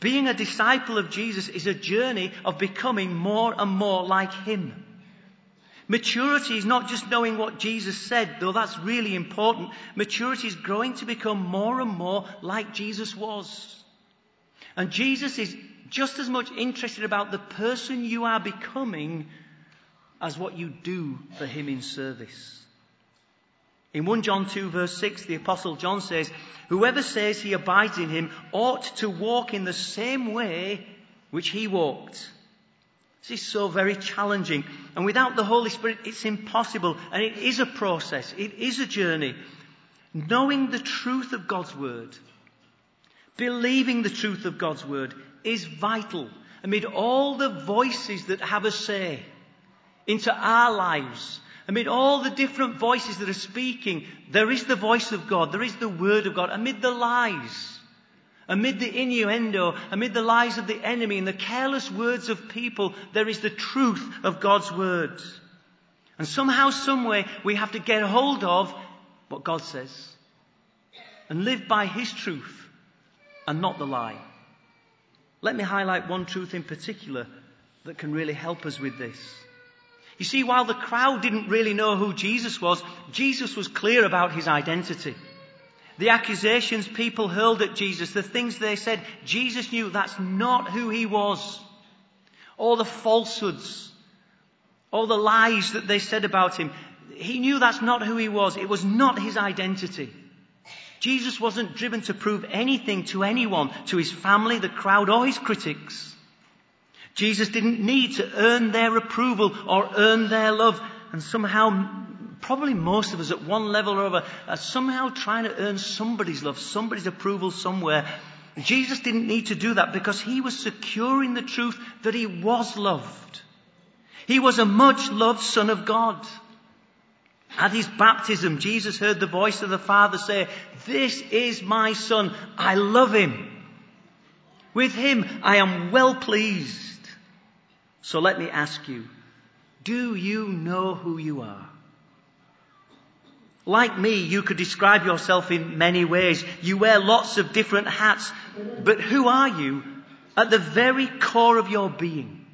Being 0.00 0.28
a 0.28 0.34
disciple 0.34 0.98
of 0.98 1.10
Jesus 1.10 1.48
is 1.48 1.66
a 1.66 1.74
journey 1.74 2.32
of 2.44 2.58
becoming 2.58 3.14
more 3.14 3.54
and 3.56 3.70
more 3.70 4.04
like 4.04 4.32
Him. 4.32 4.85
Maturity 5.88 6.58
is 6.58 6.64
not 6.64 6.88
just 6.88 7.08
knowing 7.08 7.38
what 7.38 7.58
Jesus 7.58 7.96
said, 7.96 8.36
though 8.40 8.52
that's 8.52 8.78
really 8.78 9.14
important. 9.14 9.70
Maturity 9.94 10.48
is 10.48 10.56
growing 10.56 10.94
to 10.94 11.04
become 11.04 11.38
more 11.38 11.80
and 11.80 11.90
more 11.90 12.24
like 12.42 12.74
Jesus 12.74 13.16
was. 13.16 13.84
And 14.76 14.90
Jesus 14.90 15.38
is 15.38 15.56
just 15.88 16.18
as 16.18 16.28
much 16.28 16.50
interested 16.50 17.04
about 17.04 17.30
the 17.30 17.38
person 17.38 18.04
you 18.04 18.24
are 18.24 18.40
becoming 18.40 19.28
as 20.20 20.36
what 20.36 20.56
you 20.56 20.68
do 20.68 21.18
for 21.38 21.46
him 21.46 21.68
in 21.68 21.82
service. 21.82 22.64
In 23.94 24.04
1 24.04 24.22
John 24.22 24.46
2 24.46 24.68
verse 24.68 24.96
6, 24.98 25.26
the 25.26 25.36
apostle 25.36 25.76
John 25.76 26.00
says, 26.00 26.30
whoever 26.68 27.02
says 27.02 27.40
he 27.40 27.52
abides 27.52 27.96
in 27.96 28.08
him 28.08 28.30
ought 28.52 28.82
to 28.96 29.08
walk 29.08 29.54
in 29.54 29.64
the 29.64 29.72
same 29.72 30.32
way 30.32 30.86
which 31.30 31.48
he 31.48 31.68
walked. 31.68 32.30
This 33.28 33.40
is 33.40 33.46
so 33.46 33.68
very 33.68 33.96
challenging. 33.96 34.64
And 34.94 35.04
without 35.04 35.34
the 35.34 35.44
Holy 35.44 35.70
Spirit, 35.70 35.98
it's 36.04 36.24
impossible. 36.24 36.96
And 37.12 37.22
it 37.22 37.36
is 37.38 37.58
a 37.58 37.66
process. 37.66 38.32
It 38.38 38.54
is 38.54 38.78
a 38.78 38.86
journey. 38.86 39.34
Knowing 40.14 40.70
the 40.70 40.78
truth 40.78 41.32
of 41.32 41.48
God's 41.48 41.74
Word, 41.74 42.16
believing 43.36 44.02
the 44.02 44.10
truth 44.10 44.44
of 44.44 44.58
God's 44.58 44.84
Word 44.84 45.14
is 45.42 45.64
vital 45.64 46.28
amid 46.62 46.84
all 46.84 47.36
the 47.36 47.48
voices 47.48 48.26
that 48.26 48.40
have 48.40 48.64
a 48.64 48.72
say 48.72 49.20
into 50.06 50.34
our 50.34 50.72
lives. 50.72 51.40
Amid 51.68 51.88
all 51.88 52.22
the 52.22 52.30
different 52.30 52.76
voices 52.76 53.18
that 53.18 53.28
are 53.28 53.34
speaking, 53.34 54.06
there 54.30 54.50
is 54.50 54.64
the 54.64 54.76
voice 54.76 55.10
of 55.10 55.28
God. 55.28 55.52
There 55.52 55.62
is 55.62 55.74
the 55.76 55.88
Word 55.88 56.26
of 56.26 56.34
God. 56.34 56.50
Amid 56.50 56.80
the 56.80 56.90
lies 56.90 57.78
Amid 58.48 58.78
the 58.78 59.02
innuendo, 59.02 59.74
amid 59.90 60.14
the 60.14 60.22
lies 60.22 60.56
of 60.56 60.66
the 60.66 60.80
enemy 60.84 61.18
and 61.18 61.26
the 61.26 61.32
careless 61.32 61.90
words 61.90 62.28
of 62.28 62.48
people, 62.48 62.94
there 63.12 63.28
is 63.28 63.40
the 63.40 63.50
truth 63.50 64.08
of 64.22 64.40
God's 64.40 64.70
word. 64.70 65.20
And 66.18 66.26
somehow, 66.28 66.70
someway, 66.70 67.26
we 67.44 67.56
have 67.56 67.72
to 67.72 67.78
get 67.78 68.02
hold 68.02 68.44
of 68.44 68.72
what 69.28 69.44
God 69.44 69.62
says 69.62 70.16
and 71.28 71.44
live 71.44 71.66
by 71.66 71.86
His 71.86 72.12
truth 72.12 72.68
and 73.48 73.60
not 73.60 73.78
the 73.78 73.86
lie. 73.86 74.16
Let 75.40 75.56
me 75.56 75.64
highlight 75.64 76.08
one 76.08 76.24
truth 76.24 76.54
in 76.54 76.62
particular 76.62 77.26
that 77.84 77.98
can 77.98 78.12
really 78.12 78.32
help 78.32 78.64
us 78.64 78.80
with 78.80 78.96
this. 78.98 79.18
You 80.18 80.24
see, 80.24 80.44
while 80.44 80.64
the 80.64 80.74
crowd 80.74 81.20
didn't 81.20 81.48
really 81.48 81.74
know 81.74 81.96
who 81.96 82.14
Jesus 82.14 82.60
was, 82.60 82.82
Jesus 83.12 83.54
was 83.54 83.68
clear 83.68 84.04
about 84.04 84.32
his 84.32 84.48
identity. 84.48 85.14
The 85.98 86.10
accusations 86.10 86.86
people 86.86 87.28
hurled 87.28 87.62
at 87.62 87.74
Jesus, 87.74 88.12
the 88.12 88.22
things 88.22 88.58
they 88.58 88.76
said, 88.76 89.00
Jesus 89.24 89.72
knew 89.72 89.88
that's 89.90 90.18
not 90.18 90.70
who 90.70 90.90
he 90.90 91.06
was. 91.06 91.60
All 92.58 92.76
the 92.76 92.84
falsehoods, 92.84 93.90
all 94.90 95.06
the 95.06 95.16
lies 95.16 95.72
that 95.72 95.86
they 95.86 95.98
said 95.98 96.24
about 96.24 96.56
him, 96.56 96.70
he 97.14 97.38
knew 97.38 97.58
that's 97.58 97.80
not 97.80 98.04
who 98.04 98.16
he 98.16 98.28
was. 98.28 98.56
It 98.56 98.68
was 98.68 98.84
not 98.84 99.20
his 99.20 99.36
identity. 99.36 100.12
Jesus 101.00 101.40
wasn't 101.40 101.76
driven 101.76 102.00
to 102.02 102.14
prove 102.14 102.44
anything 102.50 103.04
to 103.04 103.22
anyone, 103.22 103.70
to 103.86 103.96
his 103.96 104.12
family, 104.12 104.58
the 104.58 104.68
crowd, 104.68 105.08
or 105.08 105.26
his 105.26 105.38
critics. 105.38 106.14
Jesus 107.14 107.48
didn't 107.48 107.80
need 107.80 108.16
to 108.16 108.30
earn 108.34 108.72
their 108.72 108.96
approval 108.96 109.54
or 109.66 109.88
earn 109.96 110.28
their 110.28 110.52
love. 110.52 110.80
And 111.12 111.22
somehow, 111.22 112.06
probably 112.46 112.74
most 112.74 113.12
of 113.12 113.18
us 113.18 113.32
at 113.32 113.42
one 113.42 113.72
level 113.72 113.98
or 113.98 114.06
other 114.06 114.24
are 114.46 114.56
somehow 114.56 115.08
trying 115.08 115.42
to 115.44 115.56
earn 115.56 115.78
somebody's 115.78 116.44
love, 116.44 116.60
somebody's 116.60 117.08
approval 117.08 117.50
somewhere. 117.50 118.06
Jesus 118.56 119.00
didn't 119.00 119.26
need 119.26 119.46
to 119.46 119.56
do 119.56 119.74
that 119.74 119.92
because 119.92 120.20
he 120.20 120.40
was 120.40 120.56
secure 120.56 121.24
in 121.24 121.34
the 121.34 121.42
truth 121.42 121.76
that 122.04 122.14
he 122.14 122.26
was 122.26 122.76
loved. 122.76 123.40
He 124.28 124.38
was 124.38 124.60
a 124.60 124.64
much 124.64 125.10
loved 125.10 125.40
son 125.40 125.70
of 125.70 125.84
God. 125.84 126.24
At 127.58 127.72
his 127.72 127.88
baptism, 127.88 128.60
Jesus 128.60 128.96
heard 128.96 129.18
the 129.18 129.26
voice 129.26 129.62
of 129.62 129.70
the 129.70 129.78
Father 129.78 130.18
say, 130.18 130.46
This 130.86 131.20
is 131.32 131.62
my 131.62 131.94
son. 131.94 132.32
I 132.56 132.76
love 132.76 133.12
him. 133.12 133.50
With 134.72 134.94
him 134.94 135.26
I 135.42 135.56
am 135.56 135.90
well 135.90 136.14
pleased. 136.14 137.08
So 138.02 138.20
let 138.20 138.38
me 138.38 138.48
ask 138.48 138.86
you, 138.86 139.08
do 139.82 140.14
you 140.14 140.46
know 140.48 140.94
who 140.94 141.18
you 141.18 141.40
are? 141.40 141.70
Like 143.66 143.98
me, 143.98 144.14
you 144.14 144.42
could 144.42 144.56
describe 144.56 145.04
yourself 145.04 145.50
in 145.50 145.76
many 145.76 146.04
ways. 146.04 146.44
You 146.62 146.78
wear 146.78 147.00
lots 147.00 147.36
of 147.36 147.52
different 147.52 147.88
hats, 147.88 148.32
but 148.84 149.00
who 149.00 149.26
are 149.26 149.48
you 149.48 149.82
at 150.36 150.50
the 150.50 150.58
very 150.58 151.08
core 151.08 151.58
of 151.58 151.68
your 151.68 151.90
being? 151.90 152.46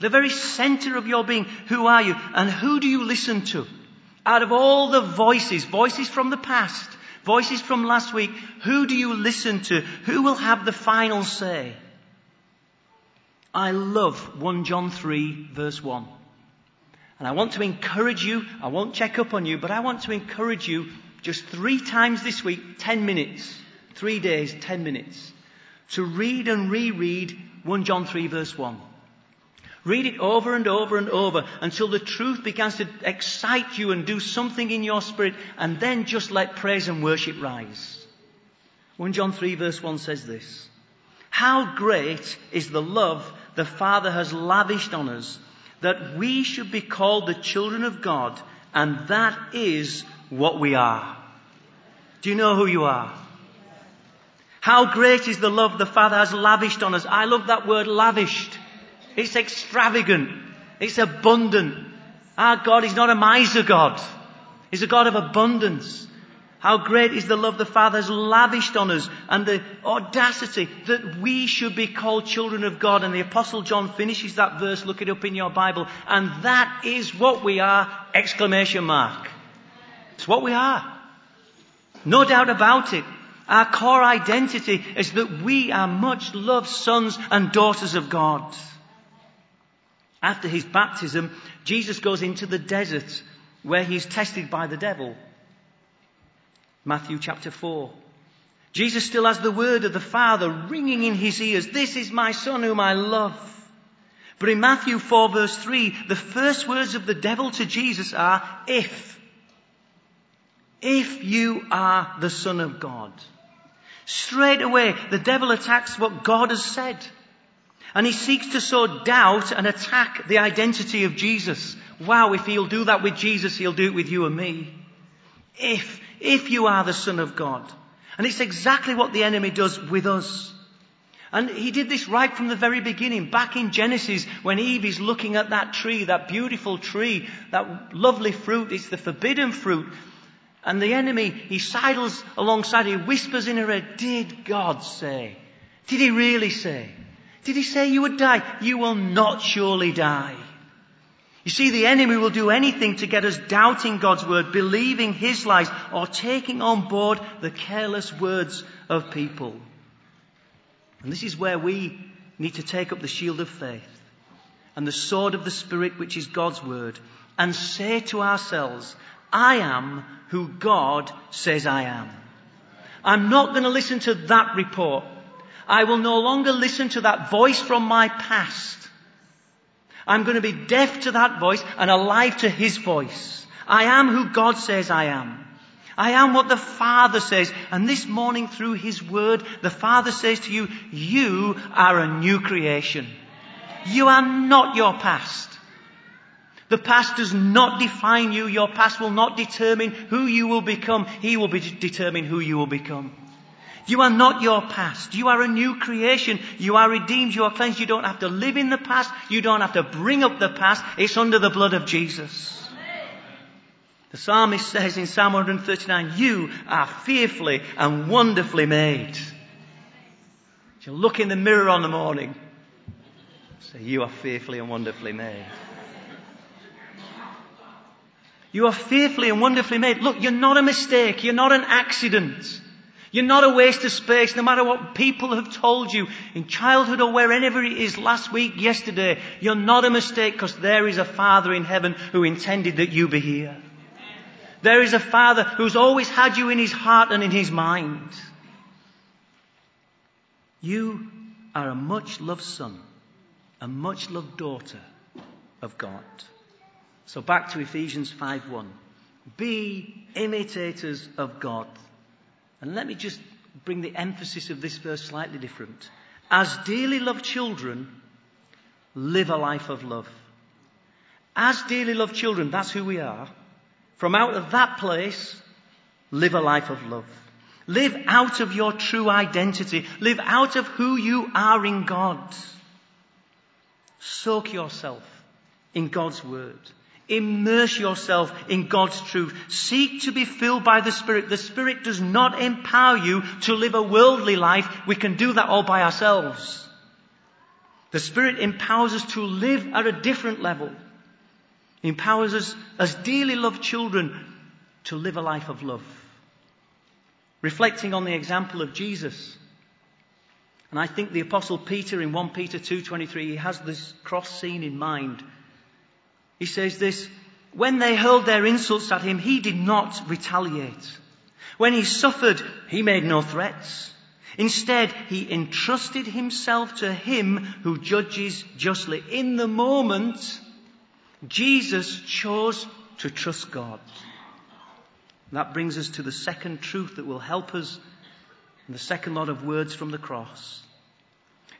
The 0.00 0.10
very 0.10 0.28
center 0.28 0.98
of 0.98 1.06
your 1.06 1.24
being, 1.24 1.44
who 1.68 1.86
are 1.86 2.02
you? 2.02 2.14
And 2.34 2.50
who 2.50 2.78
do 2.78 2.88
you 2.88 3.04
listen 3.04 3.42
to? 3.46 3.66
Out 4.26 4.42
of 4.42 4.52
all 4.52 4.90
the 4.90 5.00
voices, 5.00 5.64
voices 5.64 6.08
from 6.08 6.28
the 6.28 6.36
past, 6.36 6.90
voices 7.24 7.62
from 7.62 7.84
last 7.84 8.12
week, 8.12 8.30
who 8.64 8.86
do 8.86 8.94
you 8.94 9.14
listen 9.14 9.62
to? 9.62 9.80
Who 9.80 10.22
will 10.22 10.34
have 10.34 10.66
the 10.66 10.72
final 10.72 11.24
say? 11.24 11.72
I 13.54 13.70
love 13.70 14.40
1 14.40 14.64
John 14.64 14.90
3 14.90 15.48
verse 15.52 15.82
1. 15.82 16.06
And 17.22 17.28
I 17.28 17.30
want 17.30 17.52
to 17.52 17.62
encourage 17.62 18.24
you, 18.24 18.44
I 18.60 18.66
won't 18.66 18.94
check 18.94 19.16
up 19.20 19.32
on 19.32 19.46
you, 19.46 19.56
but 19.56 19.70
I 19.70 19.78
want 19.78 20.02
to 20.02 20.10
encourage 20.10 20.66
you 20.66 20.88
just 21.20 21.44
three 21.44 21.78
times 21.78 22.24
this 22.24 22.42
week, 22.42 22.78
10 22.78 23.06
minutes, 23.06 23.56
three 23.94 24.18
days, 24.18 24.52
10 24.60 24.82
minutes, 24.82 25.30
to 25.90 26.04
read 26.04 26.48
and 26.48 26.68
reread 26.68 27.38
1 27.62 27.84
John 27.84 28.06
3 28.06 28.26
verse 28.26 28.58
1. 28.58 28.76
Read 29.84 30.06
it 30.06 30.18
over 30.18 30.56
and 30.56 30.66
over 30.66 30.98
and 30.98 31.08
over 31.10 31.44
until 31.60 31.86
the 31.86 32.00
truth 32.00 32.42
begins 32.42 32.78
to 32.78 32.88
excite 33.04 33.78
you 33.78 33.92
and 33.92 34.04
do 34.04 34.18
something 34.18 34.72
in 34.72 34.82
your 34.82 35.00
spirit, 35.00 35.34
and 35.56 35.78
then 35.78 36.06
just 36.06 36.32
let 36.32 36.56
praise 36.56 36.88
and 36.88 37.04
worship 37.04 37.40
rise. 37.40 38.04
1 38.96 39.12
John 39.12 39.30
3 39.30 39.54
verse 39.54 39.80
1 39.80 39.98
says 39.98 40.26
this. 40.26 40.68
How 41.30 41.76
great 41.76 42.36
is 42.50 42.70
the 42.70 42.82
love 42.82 43.32
the 43.54 43.64
Father 43.64 44.10
has 44.10 44.32
lavished 44.32 44.92
on 44.92 45.08
us 45.08 45.38
that 45.82 46.16
we 46.16 46.42
should 46.42 46.70
be 46.70 46.80
called 46.80 47.26
the 47.26 47.34
children 47.34 47.84
of 47.84 48.02
God, 48.02 48.40
and 48.74 49.08
that 49.08 49.54
is 49.54 50.02
what 50.30 50.58
we 50.58 50.74
are. 50.74 51.16
Do 52.22 52.30
you 52.30 52.36
know 52.36 52.56
who 52.56 52.66
you 52.66 52.84
are? 52.84 53.12
How 54.60 54.92
great 54.92 55.26
is 55.26 55.38
the 55.38 55.50
love 55.50 55.78
the 55.78 55.86
Father 55.86 56.16
has 56.16 56.32
lavished 56.32 56.82
on 56.82 56.94
us. 56.94 57.04
I 57.04 57.24
love 57.24 57.48
that 57.48 57.66
word 57.66 57.88
lavished. 57.88 58.56
It's 59.16 59.34
extravagant. 59.34 60.30
It's 60.78 60.98
abundant. 60.98 61.74
Our 62.38 62.62
God 62.64 62.84
is 62.84 62.94
not 62.94 63.10
a 63.10 63.14
miser 63.14 63.62
God. 63.62 64.00
He's 64.70 64.82
a 64.82 64.86
God 64.86 65.08
of 65.08 65.16
abundance. 65.16 66.06
How 66.62 66.78
great 66.78 67.12
is 67.12 67.26
the 67.26 67.34
love 67.36 67.58
the 67.58 67.66
Father 67.66 67.98
has 67.98 68.08
lavished 68.08 68.76
on 68.76 68.92
us 68.92 69.08
and 69.28 69.44
the 69.44 69.60
audacity 69.84 70.68
that 70.86 71.16
we 71.16 71.48
should 71.48 71.74
be 71.74 71.88
called 71.88 72.24
children 72.24 72.62
of 72.62 72.78
God. 72.78 73.02
And 73.02 73.12
the 73.12 73.18
Apostle 73.18 73.62
John 73.62 73.92
finishes 73.94 74.36
that 74.36 74.60
verse, 74.60 74.84
look 74.84 75.02
it 75.02 75.08
up 75.08 75.24
in 75.24 75.34
your 75.34 75.50
Bible, 75.50 75.88
and 76.06 76.44
that 76.44 76.84
is 76.84 77.12
what 77.16 77.42
we 77.42 77.58
are! 77.58 77.90
Exclamation 78.14 78.84
mark. 78.84 79.28
It's 80.14 80.28
what 80.28 80.44
we 80.44 80.52
are. 80.52 80.84
No 82.04 82.24
doubt 82.24 82.48
about 82.48 82.92
it. 82.92 83.04
Our 83.48 83.66
core 83.66 84.04
identity 84.04 84.84
is 84.96 85.14
that 85.14 85.42
we 85.42 85.72
are 85.72 85.88
much 85.88 86.32
loved 86.32 86.68
sons 86.68 87.18
and 87.32 87.50
daughters 87.50 87.96
of 87.96 88.08
God. 88.08 88.54
After 90.22 90.46
his 90.46 90.64
baptism, 90.64 91.32
Jesus 91.64 91.98
goes 91.98 92.22
into 92.22 92.46
the 92.46 92.60
desert 92.60 93.20
where 93.64 93.82
he's 93.82 94.06
tested 94.06 94.48
by 94.48 94.68
the 94.68 94.76
devil. 94.76 95.16
Matthew 96.84 97.18
chapter 97.18 97.50
4. 97.50 97.90
Jesus 98.72 99.04
still 99.04 99.26
has 99.26 99.38
the 99.38 99.50
word 99.50 99.84
of 99.84 99.92
the 99.92 100.00
Father 100.00 100.50
ringing 100.50 101.04
in 101.04 101.14
his 101.14 101.40
ears. 101.40 101.68
This 101.68 101.96
is 101.96 102.10
my 102.10 102.32
son 102.32 102.62
whom 102.62 102.80
I 102.80 102.94
love. 102.94 103.36
But 104.38 104.48
in 104.48 104.60
Matthew 104.60 104.98
4 104.98 105.28
verse 105.28 105.56
3, 105.56 105.94
the 106.08 106.16
first 106.16 106.66
words 106.66 106.94
of 106.94 107.06
the 107.06 107.14
devil 107.14 107.50
to 107.52 107.66
Jesus 107.66 108.12
are, 108.14 108.42
if. 108.66 109.20
If 110.80 111.22
you 111.22 111.64
are 111.70 112.12
the 112.18 112.30
son 112.30 112.60
of 112.60 112.80
God. 112.80 113.12
Straight 114.04 114.62
away, 114.62 114.96
the 115.10 115.18
devil 115.18 115.52
attacks 115.52 115.98
what 115.98 116.24
God 116.24 116.50
has 116.50 116.64
said. 116.64 116.98
And 117.94 118.06
he 118.06 118.12
seeks 118.12 118.48
to 118.52 118.60
sow 118.60 119.04
doubt 119.04 119.52
and 119.52 119.66
attack 119.66 120.26
the 120.26 120.38
identity 120.38 121.04
of 121.04 121.14
Jesus. 121.14 121.76
Wow, 122.00 122.32
if 122.32 122.46
he'll 122.46 122.66
do 122.66 122.84
that 122.84 123.02
with 123.02 123.16
Jesus, 123.16 123.56
he'll 123.56 123.72
do 123.72 123.86
it 123.86 123.94
with 123.94 124.08
you 124.08 124.26
and 124.26 124.34
me. 124.34 124.74
If 125.56 126.00
if 126.22 126.50
you 126.50 126.66
are 126.66 126.84
the 126.84 126.92
Son 126.92 127.18
of 127.18 127.36
God. 127.36 127.70
And 128.16 128.26
it's 128.26 128.40
exactly 128.40 128.94
what 128.94 129.12
the 129.12 129.24
enemy 129.24 129.50
does 129.50 129.78
with 129.80 130.06
us. 130.06 130.52
And 131.32 131.48
he 131.48 131.70
did 131.70 131.88
this 131.88 132.08
right 132.08 132.34
from 132.36 132.48
the 132.48 132.56
very 132.56 132.80
beginning, 132.80 133.30
back 133.30 133.56
in 133.56 133.72
Genesis, 133.72 134.26
when 134.42 134.58
Eve 134.58 134.84
is 134.84 135.00
looking 135.00 135.36
at 135.36 135.50
that 135.50 135.72
tree, 135.72 136.04
that 136.04 136.28
beautiful 136.28 136.76
tree, 136.76 137.26
that 137.50 137.94
lovely 137.94 138.32
fruit, 138.32 138.70
it's 138.70 138.90
the 138.90 138.98
forbidden 138.98 139.52
fruit. 139.52 139.86
And 140.62 140.80
the 140.80 140.92
enemy, 140.92 141.30
he 141.30 141.58
sidles 141.58 142.22
alongside, 142.36 142.86
he 142.86 142.96
whispers 142.96 143.48
in 143.48 143.56
her 143.56 143.70
ear, 143.70 143.84
did 143.96 144.44
God 144.44 144.82
say? 144.84 145.36
Did 145.86 146.00
he 146.00 146.10
really 146.10 146.50
say? 146.50 146.90
Did 147.44 147.56
he 147.56 147.62
say 147.62 147.88
you 147.88 148.02
would 148.02 148.18
die? 148.18 148.42
You 148.60 148.78
will 148.78 148.94
not 148.94 149.40
surely 149.40 149.90
die. 149.90 150.36
You 151.44 151.50
see, 151.50 151.70
the 151.70 151.86
enemy 151.86 152.16
will 152.16 152.30
do 152.30 152.50
anything 152.50 152.96
to 152.96 153.06
get 153.06 153.24
us 153.24 153.36
doubting 153.36 153.98
God's 153.98 154.24
word, 154.24 154.52
believing 154.52 155.12
his 155.12 155.44
lies, 155.44 155.68
or 155.92 156.06
taking 156.06 156.62
on 156.62 156.88
board 156.88 157.20
the 157.40 157.50
careless 157.50 158.12
words 158.12 158.62
of 158.88 159.10
people. 159.10 159.56
And 161.02 161.10
this 161.10 161.24
is 161.24 161.36
where 161.36 161.58
we 161.58 161.98
need 162.38 162.54
to 162.54 162.62
take 162.62 162.92
up 162.92 163.00
the 163.00 163.08
shield 163.08 163.40
of 163.40 163.48
faith 163.48 163.82
and 164.76 164.86
the 164.86 164.92
sword 164.92 165.34
of 165.34 165.44
the 165.44 165.50
Spirit, 165.50 165.98
which 165.98 166.16
is 166.16 166.28
God's 166.28 166.62
word, 166.62 166.98
and 167.38 167.54
say 167.54 168.00
to 168.00 168.22
ourselves, 168.22 168.94
I 169.32 169.56
am 169.56 170.04
who 170.28 170.48
God 170.48 171.10
says 171.30 171.66
I 171.66 171.82
am. 171.82 172.08
I'm 173.04 173.30
not 173.30 173.50
going 173.50 173.64
to 173.64 173.68
listen 173.68 173.98
to 174.00 174.14
that 174.14 174.54
report. 174.54 175.04
I 175.66 175.84
will 175.84 175.98
no 175.98 176.20
longer 176.20 176.52
listen 176.52 176.88
to 176.90 177.00
that 177.02 177.30
voice 177.30 177.60
from 177.60 177.82
my 177.82 178.08
past. 178.08 178.78
I'm 180.06 180.24
going 180.24 180.36
to 180.36 180.40
be 180.40 180.52
deaf 180.52 181.02
to 181.02 181.12
that 181.12 181.40
voice 181.40 181.62
and 181.78 181.90
alive 181.90 182.38
to 182.38 182.48
His 182.48 182.76
voice. 182.76 183.46
I 183.66 183.84
am 183.84 184.08
who 184.08 184.32
God 184.32 184.56
says 184.56 184.90
I 184.90 185.04
am. 185.04 185.38
I 185.96 186.12
am 186.12 186.34
what 186.34 186.48
the 186.48 186.56
Father 186.56 187.20
says. 187.20 187.52
And 187.70 187.88
this 187.88 188.06
morning 188.06 188.48
through 188.48 188.74
His 188.74 189.02
Word, 189.02 189.44
the 189.62 189.70
Father 189.70 190.10
says 190.10 190.40
to 190.40 190.52
you, 190.52 190.68
you 190.90 191.56
are 191.72 192.00
a 192.00 192.20
new 192.20 192.40
creation. 192.40 193.06
You 193.86 194.08
are 194.08 194.22
not 194.22 194.76
your 194.76 194.94
past. 194.94 195.50
The 196.68 196.78
past 196.78 197.16
does 197.16 197.34
not 197.34 197.80
define 197.80 198.32
you. 198.32 198.46
Your 198.46 198.68
past 198.68 198.98
will 198.98 199.10
not 199.10 199.36
determine 199.36 199.90
who 199.90 200.24
you 200.24 200.48
will 200.48 200.62
become. 200.62 201.04
He 201.04 201.36
will 201.36 201.48
be 201.48 201.60
determine 201.60 202.24
who 202.24 202.40
you 202.40 202.56
will 202.56 202.66
become. 202.66 203.14
You 203.86 204.00
are 204.02 204.10
not 204.10 204.42
your 204.42 204.62
past. 204.62 205.14
You 205.14 205.28
are 205.28 205.42
a 205.42 205.48
new 205.48 205.78
creation. 205.78 206.38
You 206.58 206.76
are 206.76 206.88
redeemed. 206.88 207.34
You 207.34 207.44
are 207.44 207.52
cleansed. 207.52 207.80
You 207.80 207.86
don't 207.86 208.04
have 208.04 208.20
to 208.20 208.28
live 208.28 208.56
in 208.56 208.70
the 208.70 208.78
past. 208.78 209.10
You 209.28 209.42
don't 209.42 209.60
have 209.60 209.72
to 209.72 209.82
bring 209.82 210.22
up 210.22 210.38
the 210.38 210.48
past. 210.48 210.84
It's 210.96 211.16
under 211.16 211.38
the 211.38 211.50
blood 211.50 211.74
of 211.74 211.86
Jesus. 211.86 212.62
The 214.10 214.18
psalmist 214.18 214.68
says 214.68 214.98
in 214.98 215.06
Psalm 215.06 215.32
139, 215.32 216.12
you 216.16 216.50
are 216.68 216.86
fearfully 216.86 217.62
and 217.78 218.08
wonderfully 218.08 218.66
made. 218.66 219.16
You 220.82 220.92
look 220.92 221.18
in 221.18 221.28
the 221.28 221.36
mirror 221.36 221.68
on 221.70 221.82
the 221.82 221.88
morning, 221.88 222.34
say, 223.60 223.80
you 223.80 224.02
are 224.02 224.08
fearfully 224.10 224.58
and 224.58 224.68
wonderfully 224.68 225.12
made. 225.12 225.46
You 228.50 228.66
are 228.66 228.72
fearfully 228.72 229.30
and 229.30 229.40
wonderfully 229.40 229.78
made. 229.78 229.98
Look, 229.98 230.20
you're 230.20 230.30
not 230.30 230.58
a 230.58 230.62
mistake. 230.62 231.24
You're 231.24 231.32
not 231.32 231.52
an 231.52 231.62
accident. 231.62 232.60
You're 233.12 233.24
not 233.24 233.44
a 233.44 233.50
waste 233.50 233.84
of 233.84 233.92
space, 233.92 234.34
no 234.34 234.42
matter 234.42 234.64
what 234.64 234.94
people 234.94 235.34
have 235.34 235.54
told 235.54 235.92
you 235.92 236.08
in 236.34 236.46
childhood 236.46 237.02
or 237.02 237.12
wherever 237.12 237.62
it 237.62 237.74
is 237.74 237.98
last 237.98 238.32
week, 238.32 238.54
yesterday. 238.56 239.20
You're 239.38 239.54
not 239.54 239.84
a 239.84 239.90
mistake 239.90 240.32
because 240.32 240.56
there 240.56 240.88
is 240.88 240.96
a 240.96 241.04
Father 241.04 241.52
in 241.52 241.64
heaven 241.64 241.92
who 241.92 242.24
intended 242.24 242.78
that 242.78 242.88
you 242.88 243.08
be 243.08 243.20
here. 243.20 243.54
There 244.62 244.80
is 244.80 244.94
a 244.94 244.98
Father 244.98 245.44
who's 245.44 245.76
always 245.76 246.08
had 246.08 246.38
you 246.38 246.48
in 246.48 246.58
His 246.58 246.72
heart 246.72 247.12
and 247.12 247.22
in 247.22 247.30
His 247.30 247.50
mind. 247.50 248.08
You 250.62 251.06
are 251.54 251.68
a 251.68 251.74
much 251.74 252.18
loved 252.18 252.42
son, 252.42 252.80
a 253.60 253.68
much 253.68 254.08
loved 254.08 254.38
daughter 254.38 254.80
of 255.60 255.76
God. 255.76 256.04
So 257.04 257.20
back 257.20 257.50
to 257.50 257.60
Ephesians 257.60 258.10
5:1. 258.10 258.68
Be 259.36 260.06
imitators 260.14 261.06
of 261.18 261.38
God 261.38 261.66
and 262.62 262.76
let 262.76 262.86
me 262.86 262.94
just 262.94 263.20
bring 263.64 263.80
the 263.80 263.94
emphasis 263.94 264.48
of 264.48 264.60
this 264.60 264.78
verse 264.78 265.02
slightly 265.02 265.38
different. 265.38 265.90
As 266.30 266.56
dearly 266.64 267.00
loved 267.00 267.24
children, 267.24 268.00
live 268.94 269.30
a 269.30 269.36
life 269.36 269.68
of 269.68 269.82
love. 269.82 270.08
As 271.34 271.60
dearly 271.64 271.92
loved 271.92 272.14
children, 272.14 272.50
that's 272.50 272.70
who 272.70 272.84
we 272.84 273.00
are. 273.00 273.28
From 273.98 274.14
out 274.14 274.34
of 274.34 274.52
that 274.52 274.78
place, 274.78 275.36
live 276.12 276.34
a 276.34 276.40
life 276.40 276.70
of 276.70 276.86
love. 276.86 277.04
Live 277.66 277.96
out 278.06 278.40
of 278.40 278.52
your 278.52 278.72
true 278.72 279.10
identity. 279.10 279.84
Live 280.00 280.20
out 280.22 280.54
of 280.54 280.66
who 280.66 280.96
you 280.96 281.30
are 281.34 281.66
in 281.66 281.84
God. 281.84 282.20
Soak 283.98 284.52
yourself 284.52 285.02
in 285.74 285.88
God's 285.88 286.24
Word. 286.24 286.58
Immerse 287.08 287.78
yourself 287.78 288.32
in 288.48 288.68
God's 288.68 289.00
truth. 289.00 289.34
Seek 289.48 290.02
to 290.02 290.12
be 290.12 290.24
filled 290.24 290.64
by 290.64 290.80
the 290.80 290.92
Spirit. 290.92 291.28
The 291.28 291.36
Spirit 291.36 291.82
does 291.84 292.00
not 292.00 292.40
empower 292.40 292.96
you 292.96 293.22
to 293.42 293.54
live 293.54 293.74
a 293.74 293.82
worldly 293.82 294.36
life. 294.36 294.86
We 294.86 294.94
can 294.94 295.16
do 295.16 295.32
that 295.32 295.48
all 295.48 295.62
by 295.62 295.82
ourselves. 295.82 296.66
The 297.90 298.00
Spirit 298.00 298.38
empowers 298.38 298.94
us 298.94 299.04
to 299.12 299.22
live 299.22 299.74
at 299.74 299.86
a 299.86 299.92
different 299.92 300.42
level. 300.42 300.70
He 301.82 301.88
empowers 301.88 302.34
us 302.34 302.54
as 302.78 302.94
dearly 302.94 303.34
loved 303.34 303.62
children 303.62 304.24
to 304.84 304.96
live 304.96 305.16
a 305.16 305.22
life 305.22 305.48
of 305.48 305.62
love. 305.62 305.82
Reflecting 307.42 307.92
on 307.92 308.04
the 308.04 308.14
example 308.14 308.62
of 308.62 308.72
Jesus. 308.72 309.36
And 310.70 310.78
I 310.78 310.86
think 310.86 311.12
the 311.12 311.20
apostle 311.20 311.58
Peter 311.58 312.00
in 312.00 312.12
1 312.12 312.30
Peter 312.30 312.58
2.23, 312.58 313.22
he 313.22 313.36
has 313.36 313.58
this 313.60 313.92
cross 314.04 314.40
scene 314.40 314.62
in 314.62 314.78
mind 314.78 315.22
he 316.42 316.46
says 316.46 316.76
this, 316.76 317.08
when 317.52 317.78
they 317.78 317.94
hurled 317.94 318.26
their 318.26 318.44
insults 318.44 318.90
at 318.90 319.02
him, 319.02 319.20
he 319.20 319.38
did 319.38 319.54
not 319.54 320.02
retaliate. 320.08 320.98
When 321.56 321.72
he 321.72 321.84
suffered, 321.84 322.42
he 322.68 322.82
made 322.82 323.04
no 323.04 323.22
threats. 323.22 323.92
Instead, 324.36 324.90
he 325.08 325.32
entrusted 325.32 326.04
himself 326.04 326.78
to 326.78 326.92
him 326.92 327.36
who 327.36 327.78
judges 327.78 328.42
justly. 328.56 329.04
In 329.08 329.36
the 329.36 329.46
moment, 329.46 330.40
Jesus 331.28 332.00
chose 332.00 332.66
to 332.98 333.08
trust 333.08 333.52
God. 333.52 333.78
that 335.30 335.54
brings 335.54 335.78
us 335.78 335.90
to 335.90 336.02
the 336.02 336.10
second 336.10 336.60
truth 336.60 336.96
that 336.96 337.06
will 337.06 337.20
help 337.20 337.54
us 337.54 337.78
in 338.66 338.72
the 338.72 338.80
second 338.80 339.14
lot 339.14 339.28
of 339.28 339.44
words 339.44 339.76
from 339.76 339.92
the 339.92 340.04
cross. 340.10 340.60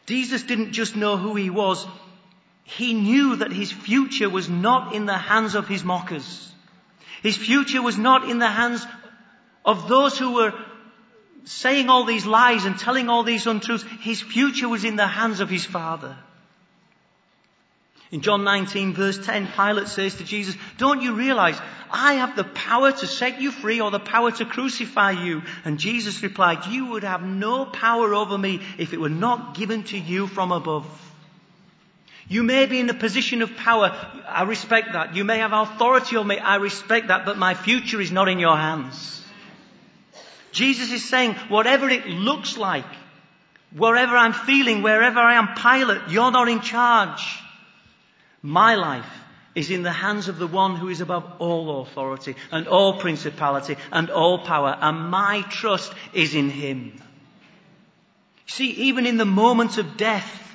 Jesus 0.07 0.43
didn't 0.43 0.73
just 0.73 0.97
know 0.97 1.17
who 1.17 1.37
he 1.37 1.51
was, 1.51 1.87
he 2.65 2.95
knew 2.95 3.37
that 3.37 3.53
his 3.53 3.73
future 3.73 4.31
was 4.31 4.49
not 4.49 4.95
in 4.95 5.07
the 5.07 5.19
hands 5.19 5.55
of 5.55 5.69
his 5.69 5.85
mockers. 5.85 6.51
His 7.23 7.37
future 7.37 7.83
was 7.83 7.99
not 7.99 8.29
in 8.29 8.39
the 8.39 8.49
hands 8.49 8.87
of 9.65 9.89
those 9.89 10.19
who 10.19 10.35
were 10.35 10.55
saying 11.45 11.89
all 11.89 12.05
these 12.05 12.27
lies 12.27 12.65
and 12.65 12.79
telling 12.79 13.09
all 13.09 13.23
these 13.25 13.47
untruths. 13.47 13.85
His 14.01 14.21
future 14.21 14.69
was 14.69 14.85
in 14.85 14.97
the 14.97 15.07
hands 15.07 15.41
of 15.41 15.51
his 15.51 15.65
Father. 15.65 16.17
In 18.11 18.21
John 18.21 18.45
19 18.45 18.93
verse 18.93 19.25
10, 19.25 19.49
Pilate 19.57 19.89
says 19.89 20.17
to 20.17 20.25
Jesus, 20.25 20.55
don't 20.77 21.01
you 21.01 21.15
realize 21.15 21.59
I 21.91 22.15
have 22.15 22.37
the 22.37 22.45
power 22.45 22.93
to 22.93 23.07
set 23.07 23.41
you 23.41 23.51
free 23.51 23.81
or 23.81 23.91
the 23.91 23.99
power 23.99 24.31
to 24.33 24.45
crucify 24.45 25.13
you? 25.13 25.43
And 25.65 25.79
Jesus 25.79 26.23
replied, 26.23 26.67
you 26.67 26.87
would 26.91 27.05
have 27.05 27.23
no 27.23 27.65
power 27.65 28.15
over 28.15 28.37
me 28.37 28.61
if 28.79 28.93
it 28.93 29.01
were 29.01 29.09
not 29.09 29.57
given 29.57 29.85
to 29.85 29.99
you 29.99 30.27
from 30.27 30.53
above. 30.53 30.87
You 32.29 32.43
may 32.43 32.67
be 32.67 32.81
in 32.81 32.89
a 32.89 32.95
position 32.95 33.43
of 33.43 33.57
power. 33.57 33.95
I 34.27 34.45
respect 34.45 34.93
that. 34.93 35.15
You 35.15 35.25
may 35.25 35.39
have 35.39 35.53
authority 35.53 36.17
over 36.17 36.27
me. 36.27 36.39
I 36.39 36.57
respect 36.57 37.09
that. 37.09 37.25
But 37.25 37.39
my 37.39 37.55
future 37.55 38.01
is 38.01 38.13
not 38.13 38.29
in 38.29 38.39
your 38.39 38.57
hands. 38.57 39.25
Jesus 40.53 40.93
is 40.93 41.09
saying, 41.09 41.35
whatever 41.49 41.89
it 41.89 42.07
looks 42.07 42.57
like, 42.57 42.85
wherever 43.75 44.17
I'm 44.17 44.35
feeling, 44.35 44.83
wherever 44.83 45.19
I 45.19 45.35
am 45.35 45.55
Pilate, 45.55 46.11
you're 46.11 46.31
not 46.31 46.49
in 46.49 46.61
charge. 46.61 47.39
My 48.43 48.75
life 48.75 49.11
is 49.55 49.71
in 49.71 49.83
the 49.83 49.93
hands 49.93 50.29
of 50.29 50.39
the 50.39 50.47
one 50.47 50.77
who 50.77 50.89
is 50.89 51.01
above 51.01 51.25
all 51.39 51.83
authority 51.83 52.37
and 52.51 52.69
all 52.69 52.99
principality 52.99 53.77
and 53.91 54.11
all 54.11 54.39
power. 54.45 54.77
And 54.81 55.11
my 55.11 55.43
trust 55.43 55.93
is 56.13 56.35
in 56.35 56.51
him. 56.51 57.01
See, 58.47 58.71
even 58.71 59.07
in 59.07 59.17
the 59.17 59.25
moment 59.25 59.79
of 59.79 59.97
death, 59.97 60.52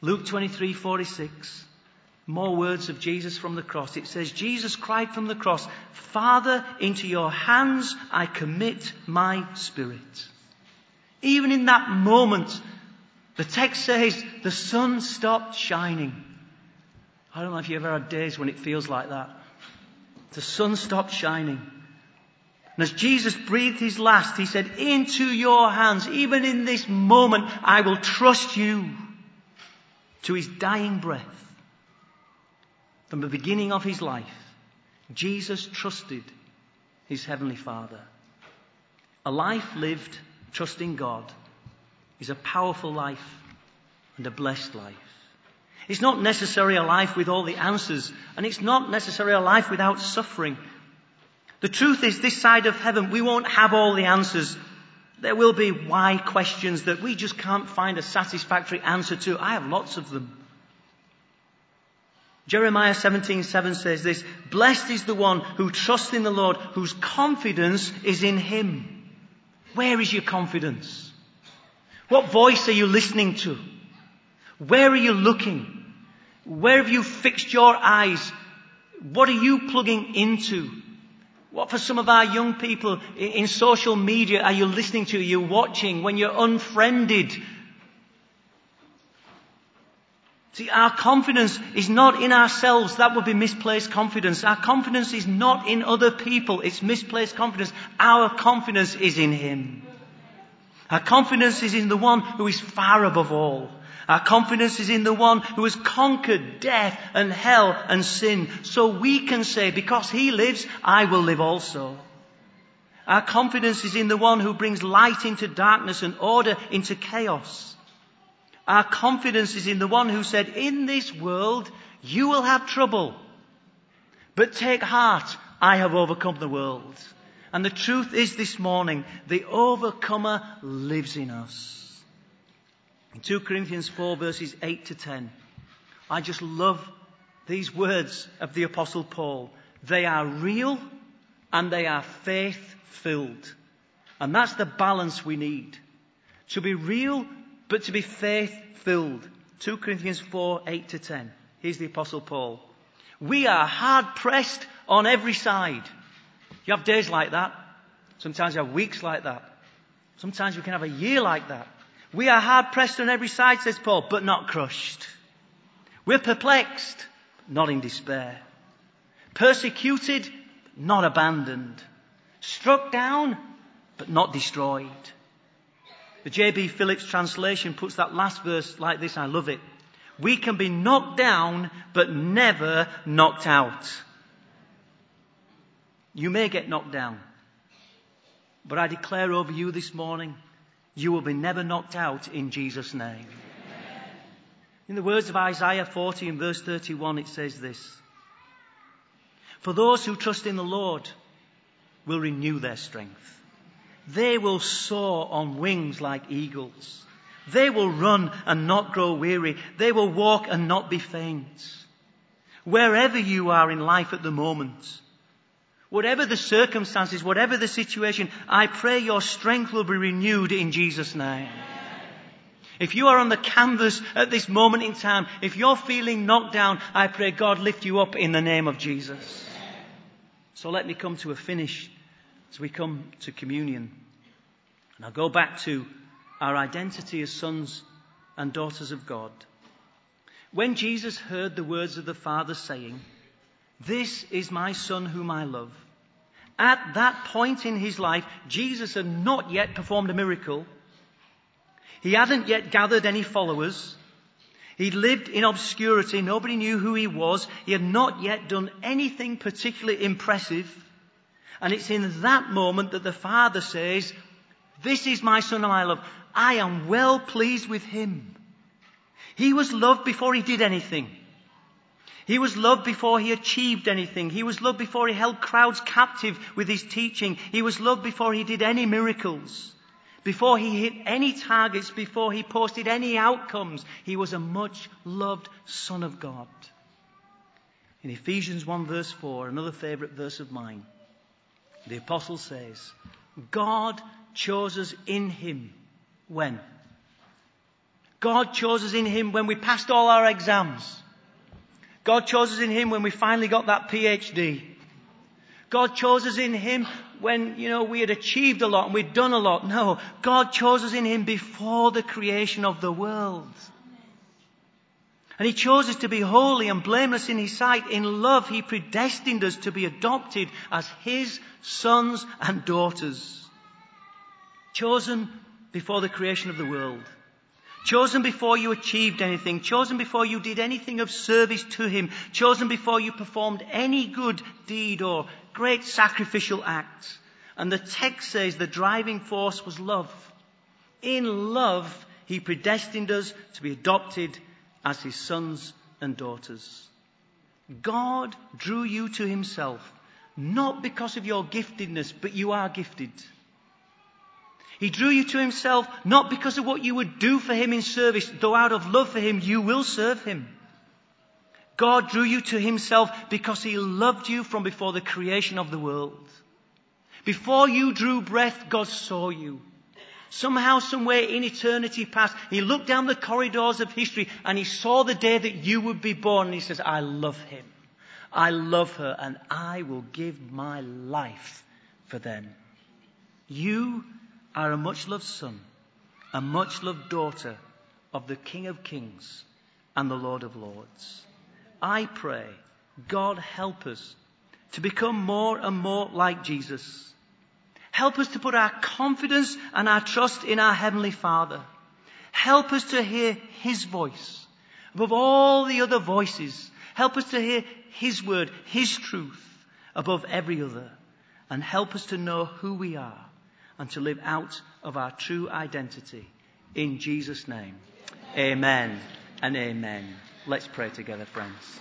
Luke 0.00 0.26
23, 0.26 0.72
46. 0.72 1.64
More 2.26 2.56
words 2.56 2.88
of 2.88 2.98
Jesus 2.98 3.38
from 3.38 3.54
the 3.54 3.62
cross. 3.62 3.96
It 3.96 4.06
says, 4.08 4.32
Jesus 4.32 4.74
cried 4.74 5.14
from 5.14 5.26
the 5.26 5.36
cross, 5.36 5.66
Father, 5.92 6.64
into 6.80 7.06
your 7.06 7.30
hands 7.30 7.94
I 8.10 8.26
commit 8.26 8.92
my 9.06 9.46
spirit. 9.54 10.00
Even 11.22 11.52
in 11.52 11.66
that 11.66 11.88
moment, 11.88 12.60
the 13.36 13.44
text 13.44 13.84
says 13.84 14.22
the 14.42 14.50
sun 14.50 15.00
stopped 15.00 15.54
shining. 15.54 16.12
I 17.34 17.42
don't 17.42 17.52
know 17.52 17.58
if 17.58 17.68
you've 17.68 17.84
ever 17.84 17.98
had 17.98 18.08
days 18.08 18.38
when 18.38 18.48
it 18.48 18.58
feels 18.58 18.88
like 18.88 19.10
that. 19.10 19.30
The 20.32 20.42
sun 20.42 20.74
stopped 20.74 21.12
shining. 21.12 21.60
And 22.76 22.82
as 22.82 22.90
Jesus 22.92 23.36
breathed 23.36 23.78
his 23.78 23.98
last, 23.98 24.36
he 24.36 24.46
said, 24.46 24.66
into 24.78 25.24
your 25.24 25.70
hands, 25.70 26.08
even 26.08 26.44
in 26.44 26.64
this 26.64 26.88
moment, 26.88 27.44
I 27.62 27.82
will 27.82 27.96
trust 27.96 28.56
you 28.56 28.90
to 30.26 30.34
his 30.34 30.48
dying 30.48 30.98
breath, 30.98 31.54
from 33.06 33.20
the 33.20 33.28
beginning 33.28 33.72
of 33.72 33.84
his 33.84 34.02
life, 34.02 34.24
Jesus 35.14 35.64
trusted 35.64 36.24
his 37.08 37.24
heavenly 37.24 37.54
Father. 37.54 38.00
A 39.24 39.30
life 39.30 39.76
lived 39.76 40.18
trusting 40.52 40.96
God 40.96 41.24
is 42.18 42.28
a 42.28 42.34
powerful 42.34 42.92
life 42.92 43.24
and 44.16 44.26
a 44.26 44.32
blessed 44.32 44.74
life. 44.74 44.96
It's 45.86 46.00
not 46.00 46.20
necessarily 46.20 46.74
a 46.74 46.82
life 46.82 47.14
with 47.14 47.28
all 47.28 47.44
the 47.44 47.54
answers, 47.54 48.12
and 48.36 48.44
it's 48.44 48.60
not 48.60 48.90
necessarily 48.90 49.34
a 49.34 49.40
life 49.40 49.70
without 49.70 50.00
suffering. 50.00 50.56
The 51.60 51.68
truth 51.68 52.02
is, 52.02 52.20
this 52.20 52.40
side 52.40 52.66
of 52.66 52.74
heaven, 52.74 53.10
we 53.10 53.22
won't 53.22 53.46
have 53.46 53.72
all 53.72 53.94
the 53.94 54.06
answers, 54.06 54.56
there 55.20 55.34
will 55.34 55.52
be 55.52 55.70
why 55.70 56.18
questions 56.18 56.84
that 56.84 57.00
we 57.00 57.14
just 57.14 57.38
can't 57.38 57.68
find 57.68 57.98
a 57.98 58.02
satisfactory 58.02 58.80
answer 58.80 59.16
to. 59.16 59.38
I 59.38 59.52
have 59.52 59.66
lots 59.66 59.96
of 59.96 60.10
them. 60.10 60.36
Jeremiah 62.46 62.94
17:7 62.94 63.74
says 63.74 64.02
this, 64.02 64.22
blessed 64.50 64.90
is 64.90 65.04
the 65.04 65.14
one 65.14 65.40
who 65.40 65.70
trusts 65.70 66.12
in 66.12 66.22
the 66.22 66.30
Lord, 66.30 66.56
whose 66.56 66.92
confidence 66.92 67.92
is 68.04 68.22
in 68.22 68.38
him. 68.38 69.10
Where 69.74 70.00
is 70.00 70.12
your 70.12 70.22
confidence? 70.22 71.12
What 72.08 72.30
voice 72.30 72.68
are 72.68 72.72
you 72.72 72.86
listening 72.86 73.34
to? 73.36 73.58
Where 74.58 74.90
are 74.90 74.96
you 74.96 75.12
looking? 75.12 75.84
Where 76.44 76.78
have 76.78 76.88
you 76.88 77.02
fixed 77.02 77.52
your 77.52 77.74
eyes? 77.76 78.30
What 79.02 79.28
are 79.28 79.32
you 79.32 79.68
plugging 79.68 80.14
into? 80.14 80.70
What 81.56 81.70
for 81.70 81.78
some 81.78 81.98
of 81.98 82.06
our 82.10 82.26
young 82.26 82.52
people 82.56 83.00
in 83.16 83.46
social 83.46 83.96
media 83.96 84.42
are 84.42 84.52
you 84.52 84.66
listening 84.66 85.06
to, 85.06 85.16
are 85.16 85.22
you 85.22 85.40
watching 85.40 86.02
when 86.02 86.18
you're 86.18 86.38
unfriended? 86.38 87.32
See, 90.52 90.68
our 90.68 90.90
confidence 90.90 91.58
is 91.74 91.88
not 91.88 92.22
in 92.22 92.30
ourselves. 92.30 92.96
That 92.96 93.16
would 93.16 93.24
be 93.24 93.32
misplaced 93.32 93.90
confidence. 93.90 94.44
Our 94.44 94.56
confidence 94.56 95.14
is 95.14 95.26
not 95.26 95.66
in 95.66 95.82
other 95.82 96.10
people. 96.10 96.60
It's 96.60 96.82
misplaced 96.82 97.36
confidence. 97.36 97.72
Our 97.98 98.28
confidence 98.28 98.94
is 98.94 99.16
in 99.16 99.32
Him. 99.32 99.80
Our 100.90 101.00
confidence 101.00 101.62
is 101.62 101.72
in 101.72 101.88
the 101.88 101.96
one 101.96 102.20
who 102.20 102.48
is 102.48 102.60
far 102.60 103.02
above 103.06 103.32
all. 103.32 103.70
Our 104.08 104.20
confidence 104.20 104.78
is 104.78 104.88
in 104.88 105.02
the 105.02 105.12
one 105.12 105.40
who 105.40 105.64
has 105.64 105.74
conquered 105.74 106.60
death 106.60 106.98
and 107.12 107.32
hell 107.32 107.76
and 107.88 108.04
sin. 108.04 108.48
So 108.62 108.86
we 108.88 109.26
can 109.26 109.42
say, 109.42 109.70
because 109.72 110.10
he 110.10 110.30
lives, 110.30 110.66
I 110.84 111.06
will 111.06 111.22
live 111.22 111.40
also. 111.40 111.96
Our 113.06 113.22
confidence 113.22 113.84
is 113.84 113.96
in 113.96 114.08
the 114.08 114.16
one 114.16 114.40
who 114.40 114.54
brings 114.54 114.82
light 114.82 115.24
into 115.24 115.48
darkness 115.48 116.02
and 116.02 116.16
order 116.20 116.56
into 116.70 116.94
chaos. 116.94 117.74
Our 118.66 118.84
confidence 118.84 119.54
is 119.54 119.66
in 119.66 119.78
the 119.78 119.86
one 119.86 120.08
who 120.08 120.24
said, 120.24 120.48
in 120.56 120.86
this 120.86 121.12
world 121.12 121.70
you 122.02 122.28
will 122.28 122.42
have 122.42 122.66
trouble, 122.66 123.14
but 124.34 124.52
take 124.52 124.82
heart, 124.82 125.36
I 125.60 125.76
have 125.76 125.94
overcome 125.94 126.36
the 126.38 126.48
world. 126.48 126.94
And 127.52 127.64
the 127.64 127.70
truth 127.70 128.12
is 128.12 128.36
this 128.36 128.58
morning, 128.58 129.04
the 129.28 129.44
overcomer 129.44 130.42
lives 130.62 131.16
in 131.16 131.30
us. 131.30 131.85
In 133.16 133.22
2 133.22 133.40
Corinthians 133.40 133.88
4 133.88 134.18
verses 134.18 134.54
8 134.62 134.84
to 134.84 134.94
10, 134.94 135.30
I 136.10 136.20
just 136.20 136.42
love 136.42 136.86
these 137.46 137.74
words 137.74 138.28
of 138.40 138.52
the 138.52 138.64
apostle 138.64 139.04
Paul. 139.04 139.50
They 139.82 140.04
are 140.04 140.26
real 140.26 140.78
and 141.50 141.72
they 141.72 141.86
are 141.86 142.02
faith 142.02 142.74
filled. 142.90 143.54
And 144.20 144.34
that's 144.34 144.52
the 144.52 144.66
balance 144.66 145.24
we 145.24 145.38
need. 145.38 145.78
To 146.50 146.60
be 146.60 146.74
real, 146.74 147.24
but 147.68 147.84
to 147.84 147.92
be 147.92 148.02
faith 148.02 148.54
filled. 148.84 149.26
2 149.60 149.78
Corinthians 149.78 150.20
4, 150.20 150.64
8 150.66 150.88
to 150.88 150.98
10. 150.98 151.32
Here's 151.60 151.78
the 151.78 151.86
apostle 151.86 152.20
Paul. 152.20 152.60
We 153.18 153.46
are 153.46 153.66
hard 153.66 154.14
pressed 154.14 154.66
on 154.86 155.06
every 155.06 155.32
side. 155.32 155.88
You 156.66 156.76
have 156.76 156.84
days 156.84 157.08
like 157.08 157.30
that. 157.30 157.54
Sometimes 158.18 158.54
you 158.54 158.62
have 158.62 158.74
weeks 158.74 159.02
like 159.02 159.22
that. 159.22 159.42
Sometimes 160.18 160.54
you 160.54 160.60
can 160.60 160.74
have 160.74 160.82
a 160.82 160.88
year 160.88 161.22
like 161.22 161.48
that. 161.48 161.66
We 162.12 162.28
are 162.28 162.40
hard 162.40 162.72
pressed 162.72 163.00
on 163.00 163.08
every 163.08 163.28
side, 163.28 163.60
says 163.60 163.78
Paul, 163.78 164.06
but 164.08 164.24
not 164.24 164.48
crushed. 164.48 165.06
We're 166.04 166.18
perplexed, 166.18 167.04
not 167.48 167.68
in 167.68 167.80
despair. 167.80 168.38
Persecuted, 169.34 170.28
not 170.76 171.04
abandoned. 171.04 171.82
Struck 172.40 172.92
down, 172.92 173.36
but 173.98 174.08
not 174.08 174.32
destroyed. 174.32 174.90
The 176.24 176.30
J.B. 176.30 176.68
Phillips 176.68 177.04
translation 177.06 177.74
puts 177.74 177.96
that 177.96 178.14
last 178.14 178.42
verse 178.42 178.78
like 178.78 179.00
this, 179.00 179.16
I 179.16 179.26
love 179.26 179.48
it. 179.48 179.60
We 180.18 180.36
can 180.36 180.56
be 180.56 180.68
knocked 180.68 181.18
down, 181.18 181.70
but 181.92 182.10
never 182.10 182.88
knocked 183.04 183.46
out. 183.46 183.92
You 186.14 186.30
may 186.30 186.48
get 186.48 186.68
knocked 186.68 186.92
down, 186.92 187.20
but 188.64 188.78
I 188.78 188.86
declare 188.86 189.32
over 189.32 189.52
you 189.52 189.70
this 189.70 189.92
morning, 189.92 190.34
you 190.96 191.12
will 191.12 191.20
be 191.20 191.34
never 191.34 191.62
knocked 191.62 191.94
out 191.94 192.26
in 192.28 192.50
Jesus' 192.50 192.94
name. 192.94 193.26
In 194.88 194.94
the 194.94 195.02
words 195.02 195.28
of 195.28 195.36
Isaiah 195.36 195.84
40 195.84 196.30
and 196.30 196.38
verse 196.38 196.62
31, 196.62 197.18
it 197.18 197.28
says 197.28 197.60
this. 197.60 197.96
For 199.60 199.72
those 199.72 200.04
who 200.04 200.16
trust 200.16 200.46
in 200.46 200.56
the 200.56 200.64
Lord 200.64 201.08
will 202.06 202.18
renew 202.18 202.58
their 202.58 202.76
strength. 202.76 203.40
They 204.08 204.38
will 204.38 204.60
soar 204.60 205.28
on 205.30 205.58
wings 205.58 206.00
like 206.00 206.30
eagles. 206.30 207.04
They 207.48 207.68
will 207.68 207.90
run 207.90 208.30
and 208.46 208.66
not 208.66 208.92
grow 208.92 209.14
weary. 209.14 209.56
They 209.76 209.92
will 209.92 210.08
walk 210.08 210.46
and 210.48 210.66
not 210.66 210.88
be 210.88 210.98
faint. 210.98 211.76
Wherever 212.64 213.18
you 213.18 213.50
are 213.50 213.70
in 213.70 213.80
life 213.80 214.12
at 214.12 214.22
the 214.22 214.30
moment, 214.30 215.00
Whatever 215.88 216.26
the 216.26 216.36
circumstances, 216.36 217.22
whatever 217.22 217.56
the 217.56 217.68
situation, 217.68 218.28
I 218.48 218.66
pray 218.66 218.98
your 218.98 219.20
strength 219.20 219.72
will 219.72 219.84
be 219.84 219.96
renewed 219.96 220.52
in 220.52 220.72
Jesus' 220.72 221.14
name. 221.14 221.48
If 222.78 222.94
you 222.94 223.08
are 223.08 223.18
on 223.18 223.28
the 223.28 223.36
canvas 223.36 224.02
at 224.14 224.30
this 224.30 224.48
moment 224.48 224.82
in 224.82 224.92
time, 224.92 225.26
if 225.40 225.56
you're 225.56 225.76
feeling 225.76 226.26
knocked 226.26 226.52
down, 226.52 226.80
I 226.92 227.06
pray 227.06 227.30
God 227.30 227.58
lift 227.58 227.84
you 227.84 228.00
up 228.00 228.16
in 228.16 228.32
the 228.32 228.42
name 228.42 228.68
of 228.68 228.78
Jesus. 228.78 229.44
So 230.54 230.70
let 230.70 230.86
me 230.86 230.94
come 230.94 231.16
to 231.18 231.30
a 231.30 231.36
finish 231.36 231.90
as 232.50 232.60
we 232.60 232.68
come 232.68 233.04
to 233.20 233.32
communion. 233.32 233.90
And 234.96 235.06
I'll 235.06 235.12
go 235.12 235.28
back 235.28 235.58
to 235.60 235.86
our 236.40 236.56
identity 236.56 237.22
as 237.22 237.30
sons 237.30 237.82
and 238.36 238.52
daughters 238.52 238.92
of 238.92 239.06
God. 239.06 239.30
When 240.52 240.74
Jesus 240.74 241.18
heard 241.18 241.56
the 241.56 241.64
words 241.64 241.96
of 241.96 242.04
the 242.04 242.14
Father 242.14 242.54
saying, 242.54 243.00
this 243.80 244.24
is 244.30 244.50
my 244.50 244.72
son 244.72 245.06
whom 245.06 245.30
I 245.30 245.44
love. 245.44 245.72
At 246.58 246.94
that 246.94 247.24
point 247.26 247.66
in 247.66 247.76
his 247.76 247.98
life, 247.98 248.24
Jesus 248.48 248.94
had 248.94 249.06
not 249.06 249.50
yet 249.50 249.74
performed 249.74 250.08
a 250.08 250.14
miracle. 250.14 250.64
He 252.00 252.14
hadn't 252.14 252.48
yet 252.48 252.70
gathered 252.70 253.04
any 253.04 253.22
followers. 253.22 253.94
He 254.76 254.90
lived 254.90 255.28
in 255.28 255.44
obscurity. 255.44 256.22
Nobody 256.22 256.56
knew 256.56 256.78
who 256.78 256.94
he 256.94 257.06
was. 257.06 257.46
He 257.66 257.72
had 257.72 257.82
not 257.82 258.22
yet 258.22 258.48
done 258.48 258.70
anything 258.82 259.36
particularly 259.36 260.02
impressive. 260.02 260.70
And 261.60 261.72
it's 261.72 261.90
in 261.90 262.20
that 262.22 262.50
moment 262.50 262.92
that 262.92 263.02
the 263.02 263.12
Father 263.12 263.60
says, 263.60 264.12
This 264.82 265.06
is 265.06 265.22
my 265.22 265.40
Son 265.40 265.62
whom 265.62 265.70
I 265.70 265.84
love. 265.84 266.00
I 266.34 266.54
am 266.54 266.88
well 266.88 267.18
pleased 267.18 267.68
with 267.68 267.82
him. 267.82 268.34
He 269.34 269.52
was 269.52 269.72
loved 269.72 270.04
before 270.04 270.34
he 270.34 270.42
did 270.42 270.62
anything. 270.62 271.10
He 272.26 272.40
was 272.40 272.56
loved 272.56 272.84
before 272.84 273.20
he 273.20 273.30
achieved 273.30 273.86
anything. 273.86 274.30
He 274.30 274.42
was 274.42 274.60
loved 274.60 274.78
before 274.78 275.06
he 275.06 275.14
held 275.14 275.40
crowds 275.40 275.80
captive 275.80 276.36
with 276.56 276.66
his 276.66 276.82
teaching. 276.82 277.36
He 277.52 277.62
was 277.62 277.78
loved 277.78 278.02
before 278.02 278.34
he 278.34 278.42
did 278.42 278.62
any 278.62 278.84
miracles. 278.84 279.72
Before 280.24 280.58
he 280.58 280.82
hit 280.82 280.94
any 281.06 281.34
targets, 281.34 281.92
before 281.92 282.32
he 282.32 282.42
posted 282.42 282.88
any 282.88 283.16
outcomes, 283.16 283.84
he 284.02 284.16
was 284.16 284.32
a 284.32 284.40
much 284.40 284.90
loved 285.04 285.48
Son 285.66 286.02
of 286.02 286.18
God. 286.18 286.48
In 288.02 288.10
Ephesians 288.10 288.66
1 288.66 288.86
verse 288.86 289.12
4, 289.12 289.46
another 289.46 289.70
favorite 289.70 290.10
verse 290.10 290.40
of 290.40 290.50
mine, 290.50 290.84
the 291.86 291.98
apostle 291.98 292.38
says, 292.38 292.90
God 293.52 294.02
chose 294.34 294.76
us 294.78 294.94
in 295.06 295.30
him 295.30 295.72
when? 296.26 296.58
God 298.18 298.52
chose 298.52 298.82
us 298.82 298.94
in 298.94 299.06
him 299.06 299.30
when 299.30 299.46
we 299.46 299.54
passed 299.54 299.92
all 299.92 300.08
our 300.08 300.26
exams. 300.26 301.02
God 302.06 302.28
chose 302.28 302.52
us 302.52 302.60
in 302.60 302.70
Him 302.70 302.90
when 302.90 303.02
we 303.02 303.10
finally 303.10 303.48
got 303.48 303.66
that 303.66 303.88
PhD. 303.88 304.62
God 305.70 305.96
chose 305.96 306.24
us 306.24 306.38
in 306.38 306.54
Him 306.54 306.86
when, 307.18 307.58
you 307.58 307.68
know, 307.68 307.82
we 307.82 307.98
had 307.98 308.10
achieved 308.10 308.62
a 308.62 308.68
lot 308.68 308.84
and 308.86 308.94
we'd 308.94 309.12
done 309.12 309.32
a 309.32 309.38
lot. 309.38 309.66
No, 309.66 309.98
God 310.22 310.52
chose 310.52 310.84
us 310.84 310.94
in 310.94 311.04
Him 311.04 311.24
before 311.24 311.90
the 311.90 312.04
creation 312.04 312.64
of 312.64 312.80
the 312.80 312.92
world. 312.92 313.50
And 315.36 315.46
He 315.46 315.52
chose 315.52 315.88
us 315.88 315.96
to 315.96 316.08
be 316.08 316.20
holy 316.20 316.68
and 316.68 316.80
blameless 316.80 317.28
in 317.28 317.38
His 317.38 317.56
sight. 317.56 317.90
In 317.90 318.22
love, 318.22 318.48
He 318.48 318.62
predestined 318.62 319.42
us 319.42 319.56
to 319.56 319.72
be 319.72 319.84
adopted 319.84 320.48
as 320.70 320.88
His 321.02 321.40
sons 321.60 322.24
and 322.40 322.64
daughters. 322.64 323.44
Chosen 324.74 325.28
before 325.72 326.00
the 326.00 326.08
creation 326.08 326.50
of 326.50 326.56
the 326.56 326.66
world. 326.66 327.02
Chosen 327.86 328.22
before 328.22 328.56
you 328.56 328.72
achieved 328.72 329.22
anything. 329.22 329.60
Chosen 329.60 329.96
before 329.96 330.26
you 330.26 330.40
did 330.40 330.58
anything 330.58 330.98
of 330.98 331.08
service 331.08 331.62
to 331.76 331.86
Him. 331.86 332.10
Chosen 332.32 332.66
before 332.66 332.98
you 332.98 333.12
performed 333.12 333.64
any 333.70 334.08
good 334.08 334.42
deed 334.66 335.02
or 335.02 335.26
great 335.52 335.84
sacrificial 335.84 336.64
act. 336.64 337.16
And 337.56 337.70
the 337.70 337.78
text 337.78 338.32
says 338.32 338.56
the 338.56 338.66
driving 338.66 339.20
force 339.20 339.64
was 339.64 339.78
love. 339.78 340.12
In 341.00 341.54
love, 341.54 342.06
He 342.24 342.40
predestined 342.40 343.12
us 343.12 343.32
to 343.54 343.62
be 343.62 343.70
adopted 343.70 344.36
as 344.84 345.00
His 345.00 345.14
sons 345.14 345.72
and 346.00 346.16
daughters. 346.16 346.88
God 347.82 348.34
drew 348.56 348.82
you 348.82 349.10
to 349.10 349.24
Himself, 349.28 349.92
not 350.36 350.82
because 350.82 351.16
of 351.16 351.24
your 351.24 351.44
giftedness, 351.44 352.12
but 352.20 352.32
you 352.32 352.50
are 352.50 352.68
gifted. 352.68 353.12
He 354.78 354.90
drew 354.90 355.08
you 355.08 355.24
to 355.24 355.38
himself 355.38 355.88
not 356.04 356.28
because 356.28 356.58
of 356.58 356.66
what 356.66 356.84
you 356.84 356.94
would 356.96 357.18
do 357.18 357.38
for 357.38 357.54
him 357.54 357.72
in 357.72 357.82
service, 357.82 358.30
though 358.40 358.54
out 358.54 358.72
of 358.72 358.92
love 358.92 359.08
for 359.08 359.20
him 359.20 359.40
you 359.42 359.60
will 359.60 359.84
serve 359.84 360.22
him. 360.24 360.48
God 361.76 362.08
drew 362.08 362.22
you 362.22 362.40
to 362.42 362.58
himself 362.58 363.10
because 363.28 363.62
he 363.62 363.78
loved 363.78 364.28
you 364.28 364.44
from 364.44 364.62
before 364.62 364.92
the 364.92 365.00
creation 365.00 365.58
of 365.58 365.70
the 365.70 365.78
world. 365.78 366.28
Before 367.24 367.68
you 367.68 367.92
drew 367.92 368.20
breath, 368.20 368.68
God 368.68 368.88
saw 368.88 369.30
you. 369.30 369.60
Somehow, 370.30 370.80
somewhere 370.80 371.20
in 371.20 371.44
eternity 371.44 372.04
past, 372.04 372.36
he 372.50 372.60
looked 372.60 372.86
down 372.86 373.06
the 373.06 373.14
corridors 373.14 373.80
of 373.80 373.92
history 373.92 374.28
and 374.44 374.58
he 374.58 374.64
saw 374.64 375.02
the 375.02 375.14
day 375.14 375.38
that 375.38 375.54
you 375.54 375.80
would 375.82 376.00
be 376.00 376.12
born 376.12 376.48
and 376.48 376.54
he 376.54 376.60
says, 376.60 376.80
I 376.80 377.00
love 377.00 377.40
him. 377.44 377.64
I 378.32 378.50
love 378.50 378.94
her 378.96 379.16
and 379.18 379.38
I 379.50 379.82
will 379.82 380.04
give 380.12 380.52
my 380.52 380.80
life 380.80 381.64
for 382.06 382.18
them. 382.18 382.54
You 383.48 384.04
are 384.56 384.72
a 384.72 384.76
much 384.76 385.06
loved 385.06 385.22
son, 385.22 385.60
a 386.32 386.40
much 386.40 386.82
loved 386.82 387.10
daughter 387.10 387.58
of 388.14 388.26
the 388.26 388.36
King 388.36 388.66
of 388.68 388.82
Kings 388.82 389.44
and 389.94 390.10
the 390.10 390.14
Lord 390.14 390.42
of 390.42 390.56
Lords. 390.56 391.22
I 391.82 392.06
pray, 392.06 392.46
God 393.06 393.38
help 393.38 393.86
us 393.86 394.16
to 394.72 394.80
become 394.80 395.16
more 395.16 395.58
and 395.58 395.76
more 395.76 396.08
like 396.10 396.42
Jesus. 396.42 397.12
Help 397.90 398.18
us 398.18 398.28
to 398.28 398.38
put 398.38 398.54
our 398.54 398.70
confidence 398.80 399.54
and 399.74 399.88
our 399.88 400.00
trust 400.00 400.44
in 400.44 400.58
our 400.58 400.74
Heavenly 400.74 401.10
Father. 401.10 401.60
Help 402.32 402.72
us 402.72 402.90
to 402.92 403.02
hear 403.02 403.36
His 403.60 403.84
voice 403.84 404.46
above 404.94 405.12
all 405.12 405.66
the 405.66 405.82
other 405.82 405.98
voices. 405.98 406.70
Help 406.94 407.18
us 407.18 407.30
to 407.32 407.40
hear 407.40 407.62
His 407.90 408.22
word, 408.22 408.50
His 408.64 408.96
truth 408.96 409.42
above 409.94 410.24
every 410.30 410.62
other. 410.62 410.90
And 411.50 411.62
help 411.62 411.94
us 411.94 412.06
to 412.06 412.18
know 412.18 412.46
who 412.46 412.74
we 412.74 412.96
are 412.96 413.25
and 413.78 413.90
to 413.90 414.00
live 414.00 414.18
out 414.22 414.60
of 414.82 414.96
our 414.96 415.10
true 415.10 415.48
identity. 415.50 416.26
In 416.74 416.98
Jesus' 416.98 417.48
name. 417.48 417.76
Amen 418.36 419.00
and 419.42 419.56
amen. 419.56 420.16
Let's 420.46 420.66
pray 420.66 420.90
together, 420.90 421.24
friends. 421.24 421.80